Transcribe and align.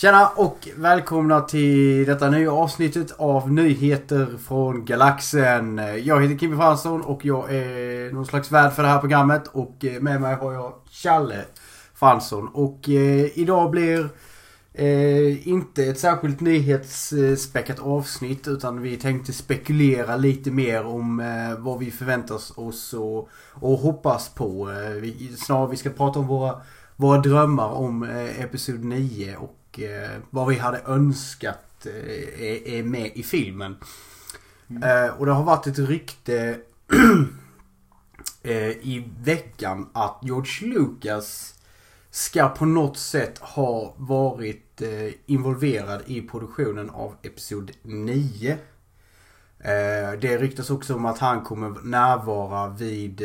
Tjena 0.00 0.28
och 0.28 0.68
välkomna 0.76 1.40
till 1.40 2.06
detta 2.06 2.30
nya 2.30 2.52
avsnittet 2.52 3.12
av 3.16 3.52
Nyheter 3.52 4.26
från 4.48 4.84
Galaxen. 4.84 5.80
Jag 6.02 6.22
heter 6.22 6.38
Kimmy 6.38 6.56
Fransson 6.56 7.02
och 7.02 7.24
jag 7.24 7.54
är 7.54 8.12
någon 8.12 8.26
slags 8.26 8.52
värd 8.52 8.72
för 8.72 8.82
det 8.82 8.88
här 8.88 9.00
programmet 9.00 9.46
och 9.46 9.84
eh, 9.84 10.00
med 10.00 10.20
mig 10.20 10.34
har 10.34 10.52
jag 10.52 10.72
Challe 10.90 11.44
Fransson. 11.94 12.48
Och 12.48 12.88
eh, 12.88 13.38
idag 13.38 13.70
blir 13.70 14.08
eh, 14.72 15.48
inte 15.48 15.84
ett 15.84 15.98
särskilt 15.98 16.40
nyhetsspäckat 16.40 17.78
avsnitt 17.78 18.48
utan 18.48 18.82
vi 18.82 18.96
tänkte 18.96 19.32
spekulera 19.32 20.16
lite 20.16 20.50
mer 20.50 20.86
om 20.86 21.20
eh, 21.20 21.58
vad 21.58 21.78
vi 21.78 21.90
förväntar 21.90 22.34
oss 22.60 22.94
och, 22.94 23.28
och 23.52 23.78
hoppas 23.78 24.28
på. 24.28 24.70
Eh, 24.70 24.90
vi, 24.90 25.36
snarare 25.36 25.70
vi 25.70 25.76
ska 25.76 25.90
prata 25.90 26.18
om 26.18 26.26
våra, 26.26 26.60
våra 26.96 27.18
drömmar 27.18 27.68
om 27.68 28.02
eh, 28.02 28.40
Episod 28.40 28.84
9 28.84 29.36
och 29.36 29.57
eh, 29.84 30.20
vad 30.30 30.48
vi 30.48 30.58
hade 30.58 30.82
önskat 30.86 31.86
eh, 31.86 32.42
är, 32.42 32.68
är 32.68 32.82
med 32.82 33.10
i 33.14 33.22
filmen. 33.22 33.76
Eh, 34.82 35.18
och 35.18 35.26
det 35.26 35.32
har 35.32 35.44
varit 35.44 35.66
ett 35.66 35.78
rykte 35.78 36.60
eh, 38.42 38.68
i 38.68 39.10
veckan 39.20 39.88
att 39.92 40.18
George 40.22 40.68
Lucas 40.68 41.54
ska 42.10 42.48
på 42.48 42.64
något 42.64 42.98
sätt 42.98 43.38
ha 43.38 43.94
varit 43.96 44.82
eh, 44.82 45.12
involverad 45.26 46.02
i 46.06 46.22
produktionen 46.22 46.90
av 46.90 47.14
Episod 47.22 47.70
9. 47.82 48.52
Eh, 48.52 50.20
det 50.20 50.38
ryktas 50.38 50.70
också 50.70 50.94
om 50.94 51.06
att 51.06 51.18
han 51.18 51.44
kommer 51.44 51.70
närvara 51.82 52.68
vid 52.68 53.20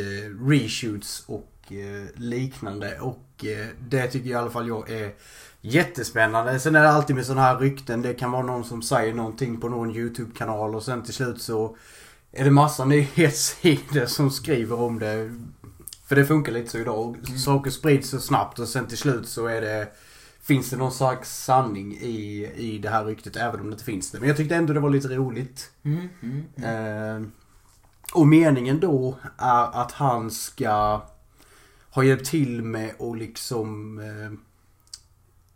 reshoots 0.48 1.24
och 1.26 1.53
eh, 1.72 2.20
liknande. 2.20 3.00
Och 3.00 3.44
eh, 3.44 3.66
det 3.78 4.06
tycker 4.06 4.30
i 4.30 4.34
alla 4.34 4.50
fall 4.50 4.68
jag 4.68 4.90
är 4.90 5.14
jättespännande. 5.60 6.60
Sen 6.60 6.76
är 6.76 6.82
det 6.82 6.90
alltid 6.90 7.16
med 7.16 7.26
sådana 7.26 7.42
här 7.42 7.58
rykten. 7.58 8.02
Det 8.02 8.14
kan 8.14 8.30
vara 8.30 8.42
någon 8.42 8.64
som 8.64 8.82
säger 8.82 9.14
någonting 9.14 9.60
på 9.60 9.68
någon 9.68 9.96
YouTube-kanal 9.96 10.74
och 10.74 10.82
sen 10.82 11.02
till 11.02 11.14
slut 11.14 11.42
så 11.42 11.76
är 12.32 12.44
det 12.44 12.50
massa 12.50 12.84
nyhetssidor 12.84 14.06
som 14.06 14.30
skriver 14.30 14.80
om 14.80 14.98
det. 14.98 15.40
För 16.06 16.16
det 16.16 16.24
funkar 16.24 16.52
lite 16.52 16.70
så 16.70 16.78
idag. 16.78 17.16
Saker 17.44 17.70
sprids 17.70 18.10
så 18.10 18.20
snabbt 18.20 18.58
och 18.58 18.68
sen 18.68 18.86
till 18.86 18.98
slut 18.98 19.28
så 19.28 19.46
är 19.46 19.60
det 19.60 19.88
Finns 20.44 20.70
det 20.70 20.76
någon 20.76 20.92
slags 20.92 21.44
sanning 21.44 21.92
i, 21.92 22.50
i 22.56 22.78
det 22.78 22.88
här 22.88 23.04
ryktet 23.04 23.36
även 23.36 23.60
om 23.60 23.66
det 23.66 23.72
inte 23.72 23.84
finns 23.84 24.10
det. 24.10 24.18
Men 24.20 24.28
jag 24.28 24.36
tyckte 24.36 24.56
ändå 24.56 24.72
det 24.72 24.80
var 24.80 24.90
lite 24.90 25.08
roligt. 25.08 25.70
Mm, 25.82 26.08
mm, 26.22 26.44
mm. 26.56 27.22
Eh, 27.22 27.28
och 28.14 28.26
meningen 28.26 28.80
då 28.80 29.16
är 29.38 29.82
att 29.82 29.92
han 29.92 30.30
ska 30.30 31.02
har 31.94 32.02
hjälpt 32.02 32.26
till 32.26 32.62
med 32.62 33.00
att 33.00 33.18
liksom 33.18 33.98
eh, 33.98 34.32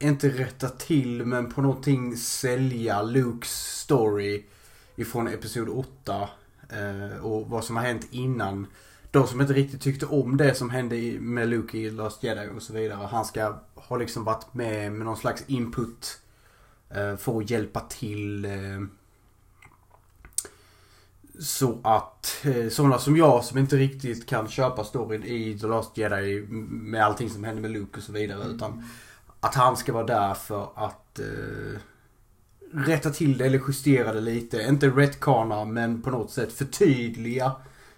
inte 0.08 0.28
rätta 0.28 0.69
till 0.69 1.27
men 1.27 1.53
på 1.53 1.62
någonting 1.62 2.17
sälja 2.17 3.03
Lukes 3.03 3.80
story 3.80 4.45
ifrån 4.97 5.28
Episod 5.28 5.69
8 5.69 6.28
eh, 6.70 7.25
och 7.25 7.48
vad 7.48 7.64
som 7.64 7.77
har 7.77 7.83
hänt 7.83 8.08
innan. 8.11 8.67
De 9.11 9.27
som 9.27 9.41
inte 9.41 9.53
riktigt 9.53 9.80
tyckte 9.80 10.06
om 10.06 10.36
det 10.36 10.55
som 10.55 10.70
hände 10.70 10.97
med 11.20 11.48
Luke 11.48 11.78
i 11.78 11.91
Last 11.91 12.22
Jedi 12.22 12.48
och 12.56 12.62
så 12.62 12.73
vidare. 12.73 13.06
Han 13.06 13.25
ska 13.25 13.58
ha 13.75 13.97
liksom 13.97 14.25
varit 14.25 14.55
med 14.55 14.92
med 14.92 15.06
någon 15.06 15.17
slags 15.17 15.45
input 15.47 16.20
eh, 16.91 17.17
för 17.17 17.39
att 17.39 17.50
hjälpa 17.50 17.80
till 17.80 18.45
eh, 18.45 18.80
så 21.39 21.78
att 21.84 22.36
eh, 22.44 22.69
sådana 22.69 22.98
som 22.98 23.17
jag 23.17 23.44
som 23.44 23.58
inte 23.58 23.77
riktigt 23.77 24.27
kan 24.27 24.48
köpa 24.48 24.84
storyn 24.84 25.25
i 25.25 25.58
The 25.58 25.67
Last 25.67 25.98
Jedi 25.98 26.47
med 26.70 27.05
allting 27.05 27.30
som 27.30 27.45
hände 27.45 27.62
med 27.62 27.70
Luke 27.70 27.97
och 27.97 28.03
så 28.03 28.12
vidare. 28.12 28.48
Utan 28.48 28.84
att 29.41 29.55
han 29.55 29.77
ska 29.77 29.92
vara 29.92 30.06
där 30.06 30.35
för 30.35 30.68
att 30.74 31.18
eh, 31.18 31.80
rätta 32.73 33.11
till 33.11 33.39
det 33.39 33.46
eller 33.46 33.62
justera 33.68 34.12
det 34.12 34.20
lite. 34.20 34.62
Inte 34.62 34.89
retcona 34.89 35.64
men 35.64 36.02
på 36.02 36.11
något 36.11 36.30
sätt 36.30 36.52
förtydliga 36.52 37.52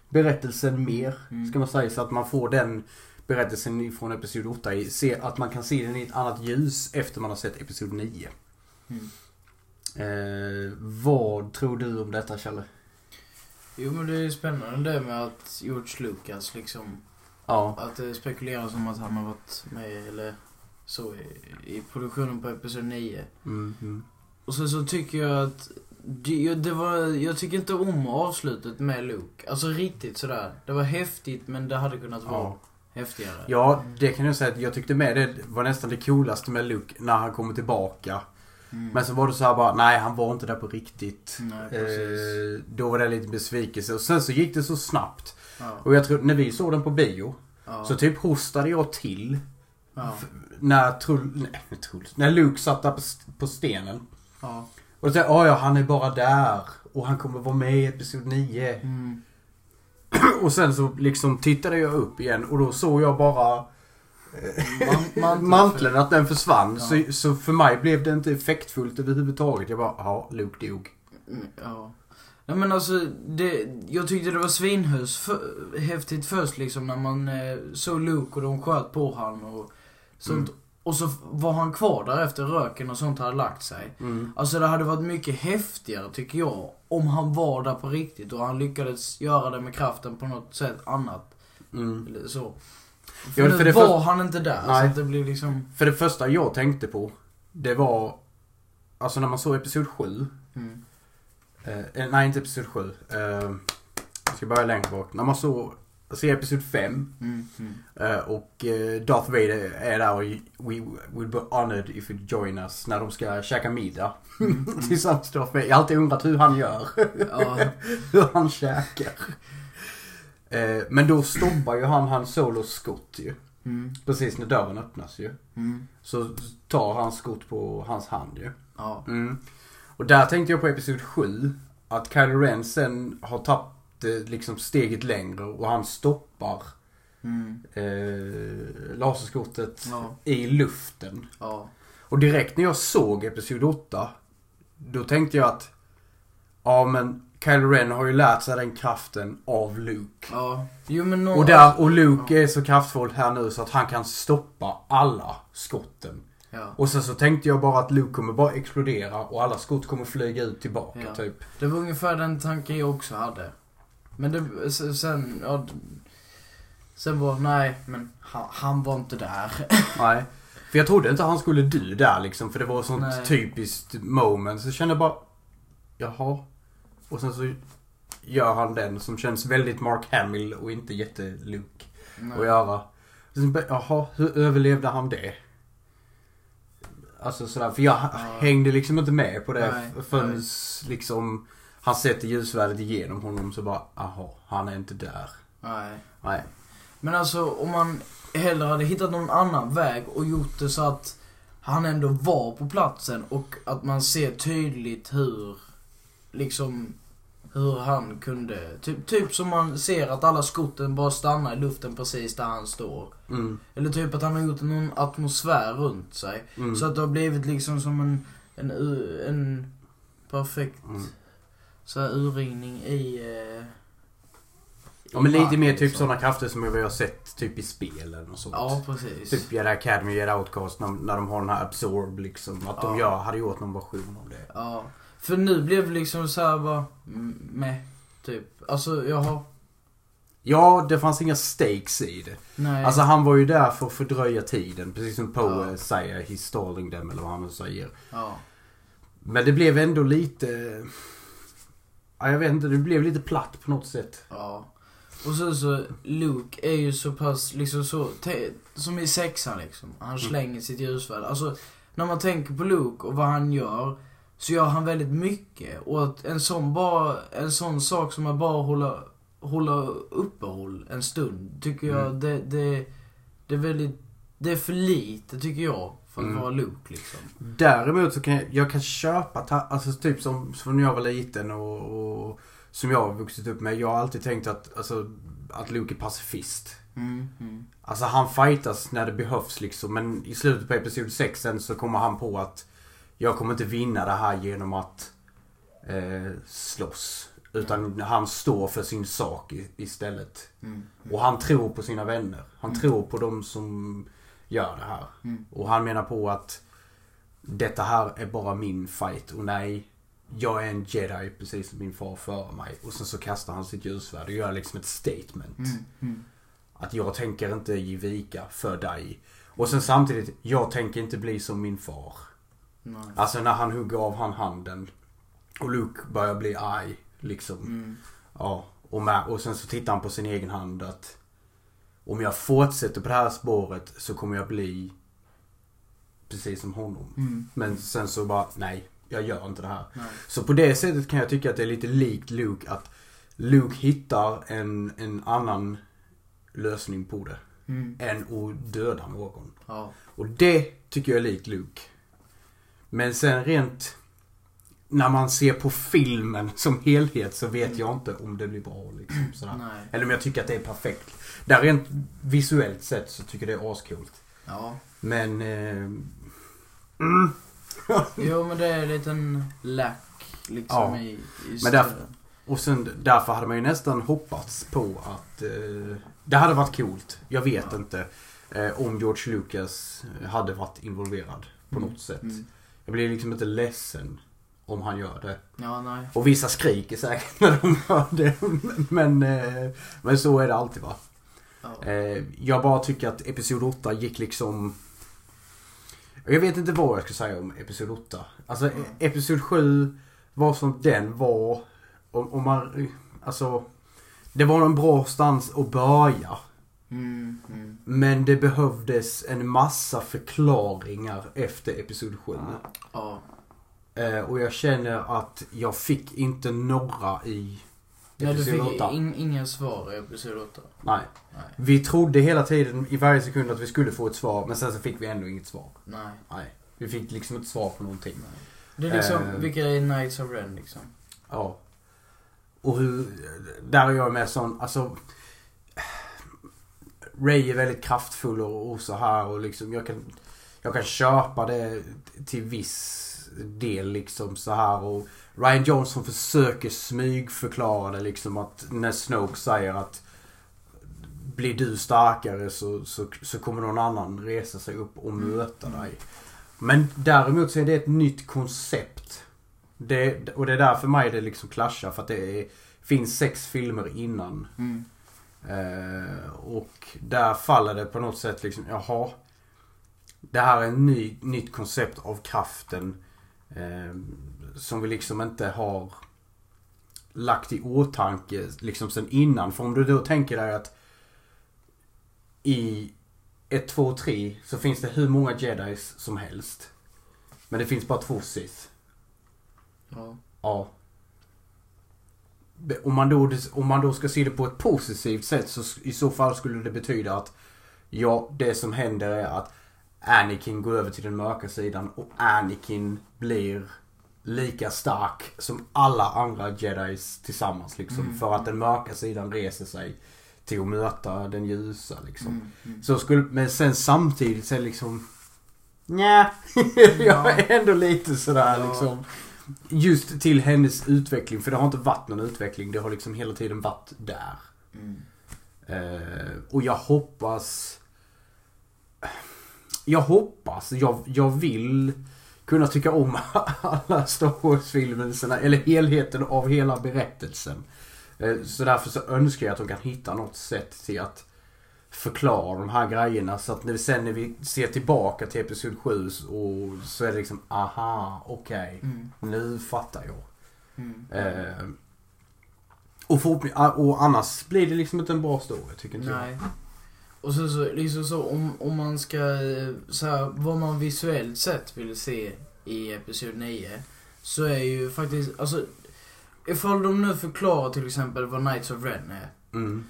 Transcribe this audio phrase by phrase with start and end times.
[0.08, 1.18] berättelsen mer.
[1.30, 1.46] Mm.
[1.46, 2.84] Ska man säga så att man får den
[3.26, 6.94] berättelsen från Episod 8 i, se, att man kan se den i ett annat ljus
[6.94, 8.28] efter man har sett Episod 9.
[8.88, 9.10] Mm.
[9.96, 12.62] Eh, vad tror du om detta Kjelle?
[13.82, 16.96] Jo men det är spännande det med att George Lucas liksom,
[17.46, 17.76] Ja.
[17.78, 20.34] att det spekuleras om att han har varit med eller
[20.86, 23.24] så i, i produktionen på Episod 9.
[23.44, 24.02] Mm, mm.
[24.44, 25.70] Och sen så tycker jag att
[26.04, 29.50] det, det var, jag tycker inte om avslutet med Luke.
[29.50, 30.52] Alltså riktigt sådär.
[30.66, 32.58] Det var häftigt men det hade kunnat vara Ja.
[32.94, 33.44] häftigare.
[33.46, 36.64] ja, det kan jag säga att jag tyckte med det var nästan det coolaste med
[36.64, 38.20] Luke när han kommer tillbaka.
[38.72, 38.90] Mm.
[38.94, 41.38] Men så var det så här bara, nej han var inte där på riktigt.
[41.40, 41.80] Nej.
[41.80, 43.94] Eh, då var det lite besvikelse.
[43.94, 45.36] Och sen så gick det så snabbt.
[45.58, 47.34] Ja, Och jag tror, när vi såg den på bio,
[47.66, 49.38] ja, så typ hostade jag till.
[49.94, 50.14] ja,
[50.58, 53.00] När Trull, nej, Truls, när Luke satt där på,
[53.38, 54.06] på stenen.
[54.42, 54.68] ja.
[55.00, 56.60] Och då tänkte jag, "Ah, ja han är bara där.
[56.92, 58.74] Och han kommer vara med i Episod 9.
[58.74, 59.22] Mm.
[60.42, 63.64] Och sen så liksom tittade jag upp igen och då såg jag bara
[64.86, 66.78] Man, man, manteln, att den försvann.
[66.80, 66.86] Ja.
[66.86, 69.68] Så, så för mig blev det inte effektfullt överhuvudtaget.
[69.68, 70.88] Jag bara, ja, Luke dog.
[71.28, 71.92] Mm, Ja.
[72.46, 75.40] Nej men alltså, det, jag tyckte det var svinhus för,
[75.78, 79.70] häftigt först liksom när man eh, såg Luke och de sköt på han och
[80.18, 80.48] sånt.
[80.48, 80.60] Mm.
[80.82, 83.94] Och så var han kvar där efter röken och sånt hade lagt sig.
[84.00, 84.32] Mm.
[84.36, 88.46] Alltså det hade varit mycket häftigare tycker jag om han var där på riktigt och
[88.46, 91.34] han lyckades göra det med kraften på något sätt annat.
[91.72, 92.06] Mm.
[92.06, 92.52] Eller så.
[93.26, 94.80] Ja, För nu för det var först- han inte där Nej.
[94.80, 95.68] så att det blev liksom...
[95.76, 97.12] För det första jag tänkte på,
[97.52, 98.16] det var...
[98.98, 100.26] Alltså när man såg Episod 7.
[100.56, 100.84] Mm.
[101.64, 102.90] Eh, nej, inte Episod 7.
[103.08, 103.18] Eh,
[104.26, 105.12] jag ska börja längre bak.
[105.12, 105.74] När man såg,
[106.14, 107.14] ser Episod 5.
[107.20, 107.48] Mm.
[107.58, 107.74] Mm.
[108.00, 110.22] Eh, och eh, Darth Vader är där och
[110.72, 110.80] we
[111.12, 112.86] would be honored if you join us.
[112.86, 114.14] När de ska käka middag.
[114.40, 114.66] Mm.
[114.88, 115.66] Tillsammans med Darth Vader.
[115.68, 116.88] Jag har alltid undrat hur han gör.
[117.30, 117.58] Ja.
[118.12, 119.12] hur han käkar.
[120.50, 123.34] Eh, men då stopper ju han Han Solos skott ju.
[123.64, 123.92] Mm.
[124.06, 125.34] Precis när dörren öppnas ju.
[125.54, 125.88] Mm.
[126.02, 126.28] Så
[126.68, 128.50] tar han skott på hans hand ju.
[128.76, 129.04] Ja.
[129.08, 129.38] Mm.
[129.96, 131.52] Och där tänkte jag på Episod 7.
[131.88, 136.62] Att Kylo Ren sen har tagit eh, liksom steget längre och han stoppar
[137.22, 137.62] Mm.
[137.72, 140.16] eh, laserskottet Ja.
[140.24, 141.26] i luften.
[141.38, 141.68] Ja.
[142.00, 144.08] Och direkt när jag såg Episod 8.
[144.76, 145.70] Då tänkte jag att
[146.62, 150.26] Ja men Kylo Ren har ju lärt sig den kraften av Luke.
[150.32, 150.66] Ja.
[150.86, 153.86] Jo men nå- Och, där, och Luke är så kraftfull här nu så att han
[153.86, 156.20] kan stoppa alla skotten.
[156.50, 156.66] Ja.
[156.76, 160.04] Och sen så tänkte jag bara att Luke kommer bara explodera och alla skott kommer
[160.04, 161.14] flyga ut tillbaka Ja.
[161.14, 161.34] typ.
[161.58, 163.50] Det var ungefär den tanken jag också hade.
[164.16, 165.66] Men det, sen, ja,
[166.94, 169.52] Sen var, nej, men han, han var inte där.
[169.98, 170.24] Nej.
[170.70, 172.52] För jag trodde inte han skulle dö där liksom.
[172.52, 173.24] För det var sånt Nej.
[173.26, 174.60] typiskt moment.
[174.60, 175.12] Så kände jag bara,
[175.98, 176.38] jaha.
[177.10, 177.54] Och sen så
[178.22, 181.84] gör han den som känns väldigt Mark Hamill och inte jätte-Luke
[182.38, 182.80] att göra.
[183.34, 185.34] Sen jaha, hur överlevde han det?
[187.22, 187.96] Alltså sådär, för jag
[188.40, 190.42] hängde liksom inte med på det Nej, förrän nej.
[190.88, 191.46] liksom
[191.82, 195.30] han sätter ljusvärdet igenom honom så bara, jaha, han är inte där.
[195.60, 195.98] Nej.
[196.20, 196.42] Nej.
[197.00, 198.00] Men alltså om man
[198.34, 201.16] hellre hade hittat någon annan väg och gjort det så att
[201.60, 205.56] han ändå var på platsen och att man ser tydligt hur,
[206.32, 206.94] liksom,
[207.52, 211.96] hur han kunde, typ, typ som man ser att alla skotten bara stannar i luften
[211.96, 213.14] precis där han står.
[213.28, 216.44] Mm, Eller typ att han har gjort någon atmosfär runt sig.
[216.56, 218.26] mm, Så att det har blivit liksom som en,
[218.56, 218.70] en,
[219.28, 219.72] en
[220.30, 221.02] perfekt mm.
[221.84, 223.20] så här urringning i...
[223.58, 223.64] Eh,
[225.12, 225.98] Ja men lite mer typ liksom.
[225.98, 228.54] sådana krafter som vi har sett typ i spelen och sånt.
[228.58, 229.30] Ja, precis.
[229.30, 232.68] Typ Jedi Academy, Jedi Outcast när, när de har den här Absorb liksom.
[232.68, 233.00] Att de Ja.
[233.00, 234.46] gör, hade gjort någon version av det.
[234.54, 234.84] Ja.
[235.20, 237.74] För nu blev det liksom så här bara, mm, med
[238.24, 238.70] typ.
[238.70, 239.42] Alltså, jaha.
[240.42, 242.36] Ja, det fanns inga stakes i det.
[242.56, 242.84] Nej.
[242.84, 244.92] Alltså han var ju där för att fördröja tiden.
[244.92, 245.76] Precis som Poe Ja.
[245.76, 247.88] säger, he's stalling them eller vad han nu säger.
[248.10, 248.36] ja.
[249.22, 250.82] Men det blev ändå lite...
[252.18, 254.24] Ja, jag vet inte, det blev lite platt på något sätt.
[254.30, 254.64] Ja.
[255.26, 258.08] Och så så, Luke är ju så pass liksom så,
[258.74, 259.88] som i sexan liksom.
[259.98, 260.18] Han Mm.
[260.20, 261.24] slänger sitt ljusvärd.
[261.24, 261.56] Alltså,
[261.94, 263.96] när man tänker på Luke och vad han gör.
[264.40, 265.80] Så gör han väldigt mycket.
[265.86, 269.04] Och att en sån bara, en sån sak som att bara hålla,
[269.40, 269.72] hålla
[270.10, 271.62] uppehåll en stund.
[271.62, 272.20] Tycker jag, Mm.
[272.20, 272.86] det, det,
[273.46, 274.00] det är väldigt,
[274.38, 275.96] det är för lite tycker jag.
[276.08, 276.40] För att Mm.
[276.40, 277.20] vara Luke liksom.
[277.38, 281.00] Däremot så kan jag, jag kan köpa, ta, alltså typ som, som när jag var
[281.02, 281.80] liten och,
[282.30, 282.40] och
[282.70, 283.74] som jag har vuxit upp med.
[283.80, 285.10] Jag har alltid tänkt att, alltså,
[285.50, 286.76] att Luke är pacifist.
[286.96, 287.66] Mm, mm.
[287.82, 289.94] Alltså han fightas när det behövs liksom.
[289.94, 292.66] Men i slutet på Episod 6 sen så kommer han på att
[293.22, 295.12] jag kommer inte vinna det här genom att
[295.86, 297.28] eh, slåss.
[297.52, 300.48] Utan han står för sin sak istället.
[300.62, 302.42] Mm, Och han tror på sina vänner.
[302.60, 302.80] Han Mm.
[302.80, 304.04] tror på de som
[304.48, 305.04] gör det här.
[305.24, 305.46] mm.
[305.50, 306.62] Och han menar på att
[307.42, 309.86] detta här är bara min fight och nej,
[310.36, 312.78] jag är en jedi precis som min far före mig.
[312.84, 315.58] Och sen så kastar han sitt ljusvärd och gör liksom ett statement.
[315.58, 316.24] Mm, mm.
[316.74, 319.20] Att jag tänker inte ge vika för dig.
[319.46, 322.12] Och sen samtidigt, jag tänker inte bli som min far.
[322.82, 323.02] Nej.
[323.16, 324.90] Alltså när han hugger av han handen.
[325.60, 326.96] Och Luke börjar bli arg.
[327.20, 327.58] Liksom.
[327.58, 327.96] Mm.
[328.38, 328.64] Ja.
[328.90, 331.16] Och, med, och sen så tittar han på sin egen hand att
[332.04, 334.92] om jag fortsätter på det här spåret så kommer jag bli
[336.28, 337.14] precis som honom.
[337.16, 337.48] Mm.
[337.54, 339.84] Men sen så bara, nej, jag gör inte det här.
[339.92, 340.06] Nej.
[340.28, 342.70] Så på det sättet kan jag tycka att det är lite likt Luke.
[342.70, 342.90] Att
[343.36, 345.76] Luke hittar en, en annan
[346.52, 347.36] lösning på det.
[347.66, 347.96] Mm.
[347.98, 349.52] Än att döda någon.
[349.66, 349.92] Ja.
[349.98, 351.80] Och det tycker jag är likt Luke.
[352.90, 353.96] Men sen rent
[354.88, 358.90] när man ser på filmen som helhet så vet jag inte om det blir bra.
[358.98, 359.54] Liksom, sådär.
[359.58, 359.82] Nej.
[359.92, 361.10] Eller om jag tycker att det är perfekt.
[361.44, 361.84] Där rent
[362.20, 364.12] visuellt sett så tycker jag det är ascoolt.
[364.46, 364.76] Ja.
[365.00, 365.40] Men...
[365.40, 365.76] Eh,
[366.98, 367.32] mm.
[368.16, 370.98] Jo men det är en liten lack liksom Ja.
[370.98, 371.18] i, i
[371.62, 371.96] Men därför-.
[372.46, 377.18] Och sen därför hade man ju nästan hoppats på att eh, det hade varit coolt.
[377.28, 377.76] Jag vet Ja.
[377.76, 378.04] inte.
[378.50, 381.88] Eh, om George Lucas hade varit involverad på Mm.
[381.90, 382.22] något sätt.
[382.22, 382.46] Mm.
[382.90, 384.20] Jag blir liksom inte ledsen
[384.66, 385.38] om han gör det.
[385.56, 386.08] Ja, nej.
[386.12, 388.34] Och vissa skriker säkert när de hör det.
[388.90, 389.70] Men, eh,
[390.02, 390.96] men så är det alltid va.
[391.62, 391.84] Ja.
[391.84, 394.74] Eh, jag bara tycker att Episod 8 gick liksom...
[396.26, 398.24] Jag vet inte vad jag ska säga om Episod 8.
[398.46, 398.84] Alltså Mm.
[398.98, 399.98] Episod 7
[400.34, 401.62] var som den var.
[402.10, 402.88] Om, om man...
[403.22, 403.64] Alltså...
[404.32, 406.38] Det var en bra stans att börja.
[406.90, 407.78] Mm, mm.
[407.84, 412.32] Men det behövdes en massa förklaringar efter Episod 7.
[412.92, 413.20] Ja.
[413.94, 417.58] Eh, och jag känner att jag fick inte några i
[418.16, 418.90] Nej, du fick 8.
[418.90, 420.60] in, inga svar i Episod 8.
[420.80, 421.00] Nej.
[421.32, 421.42] Nej.
[421.56, 424.72] Vi trodde hela tiden i varje sekund att vi skulle få ett svar men sen
[424.72, 425.68] så fick vi ändå inget svar.
[425.84, 426.08] Nej.
[426.30, 426.54] Nej.
[426.78, 428.14] Vi fick liksom inte svar på någonting.
[428.76, 429.34] Det är liksom, Eh.
[429.38, 430.80] vilka är Knights of Ren liksom?
[431.30, 431.56] Ja.
[432.60, 433.06] Och hur,
[433.70, 434.96] där är jag med sån, alltså.
[437.20, 440.04] Ray är väldigt kraftfull och, och så här och liksom jag kan,
[440.62, 441.82] jag kan köpa det
[442.26, 448.92] till viss del liksom så här och Ryan Johnson försöker smygförklara det liksom att när
[448.92, 450.02] Snoke säger att
[451.36, 455.90] blir du starkare så, så, så kommer någon annan resa sig upp och möta dig.
[456.58, 459.24] Men däremot så är det ett nytt koncept.
[459.76, 462.46] Det, och det är därför mig det liksom clashar för att det är,
[462.82, 464.46] finns sex filmer innan.
[464.58, 464.84] Mm.
[465.48, 469.10] Eh, och där faller det på något sätt liksom, jaha.
[470.20, 473.04] det här är ett ny, nytt koncept av kraften.
[473.48, 473.94] Eh,
[474.56, 475.92] som vi liksom inte har
[477.12, 479.52] lagt i åtanke liksom sen innan.
[479.52, 480.76] För om du då tänker dig att
[482.42, 482.92] i
[483.48, 486.70] 1, 2, 3 så finns det hur många jedis som helst.
[487.48, 488.68] Men det finns bara två Sith.
[489.88, 490.16] Ja.
[490.42, 490.68] Ja.
[492.84, 495.92] Om man, då, om man då ska se det på ett positivt sätt så i
[495.92, 497.32] så fall skulle det betyda att
[497.90, 499.52] ja, det som händer är att
[500.00, 503.62] Anakin går över till den mörka sidan och Anakin blir
[504.22, 508.04] lika stark som alla andra jedis tillsammans liksom.
[508.04, 508.18] Mm.
[508.18, 509.96] För att den mörka sidan reser sig
[510.44, 512.28] till att möta den ljusa liksom.
[512.28, 512.82] Mm, mm.
[512.82, 515.06] Så skulle, men sen samtidigt så liksom
[515.86, 516.30] Nja,
[516.98, 518.66] jag är ändå lite sådär Ja.
[518.68, 519.04] liksom.
[519.68, 522.72] Just till hennes utveckling, för det har inte varit någon utveckling.
[522.72, 524.36] Det har liksom hela tiden varit där.
[524.74, 525.02] Mm.
[525.66, 527.76] Eh, och jag hoppas...
[529.84, 531.92] Jag hoppas, jag, jag vill
[532.44, 533.18] kunna tycka om
[533.60, 537.64] alla Star Wars-filmerna, eller helheten av hela berättelsen.
[538.18, 541.29] Eh, så därför så önskar jag att de kan hitta något sätt till att
[541.90, 545.78] förklara de här grejerna så att när vi, sen när vi ser tillbaka till Episod
[545.82, 549.10] 7 så- och så är det liksom aha, okej, Mm.
[549.20, 550.22] nu fattar jag.
[550.84, 551.06] Mm.
[551.12, 551.66] Eh,
[553.06, 556.38] och, förhoppning- och annars blir det liksom inte en bra story tycker inte Nej.
[557.20, 561.38] Och så, så liksom så om, om man ska, eh, så här, vad man visuellt
[561.38, 562.32] sett vill se
[562.64, 563.82] i Episod 9.
[564.22, 565.64] Så är ju faktiskt, alltså.
[566.46, 569.30] Ifall de nu förklarar till exempel vad Knights of Ren är.
[569.50, 569.60] jag.
[569.60, 569.84] Mm.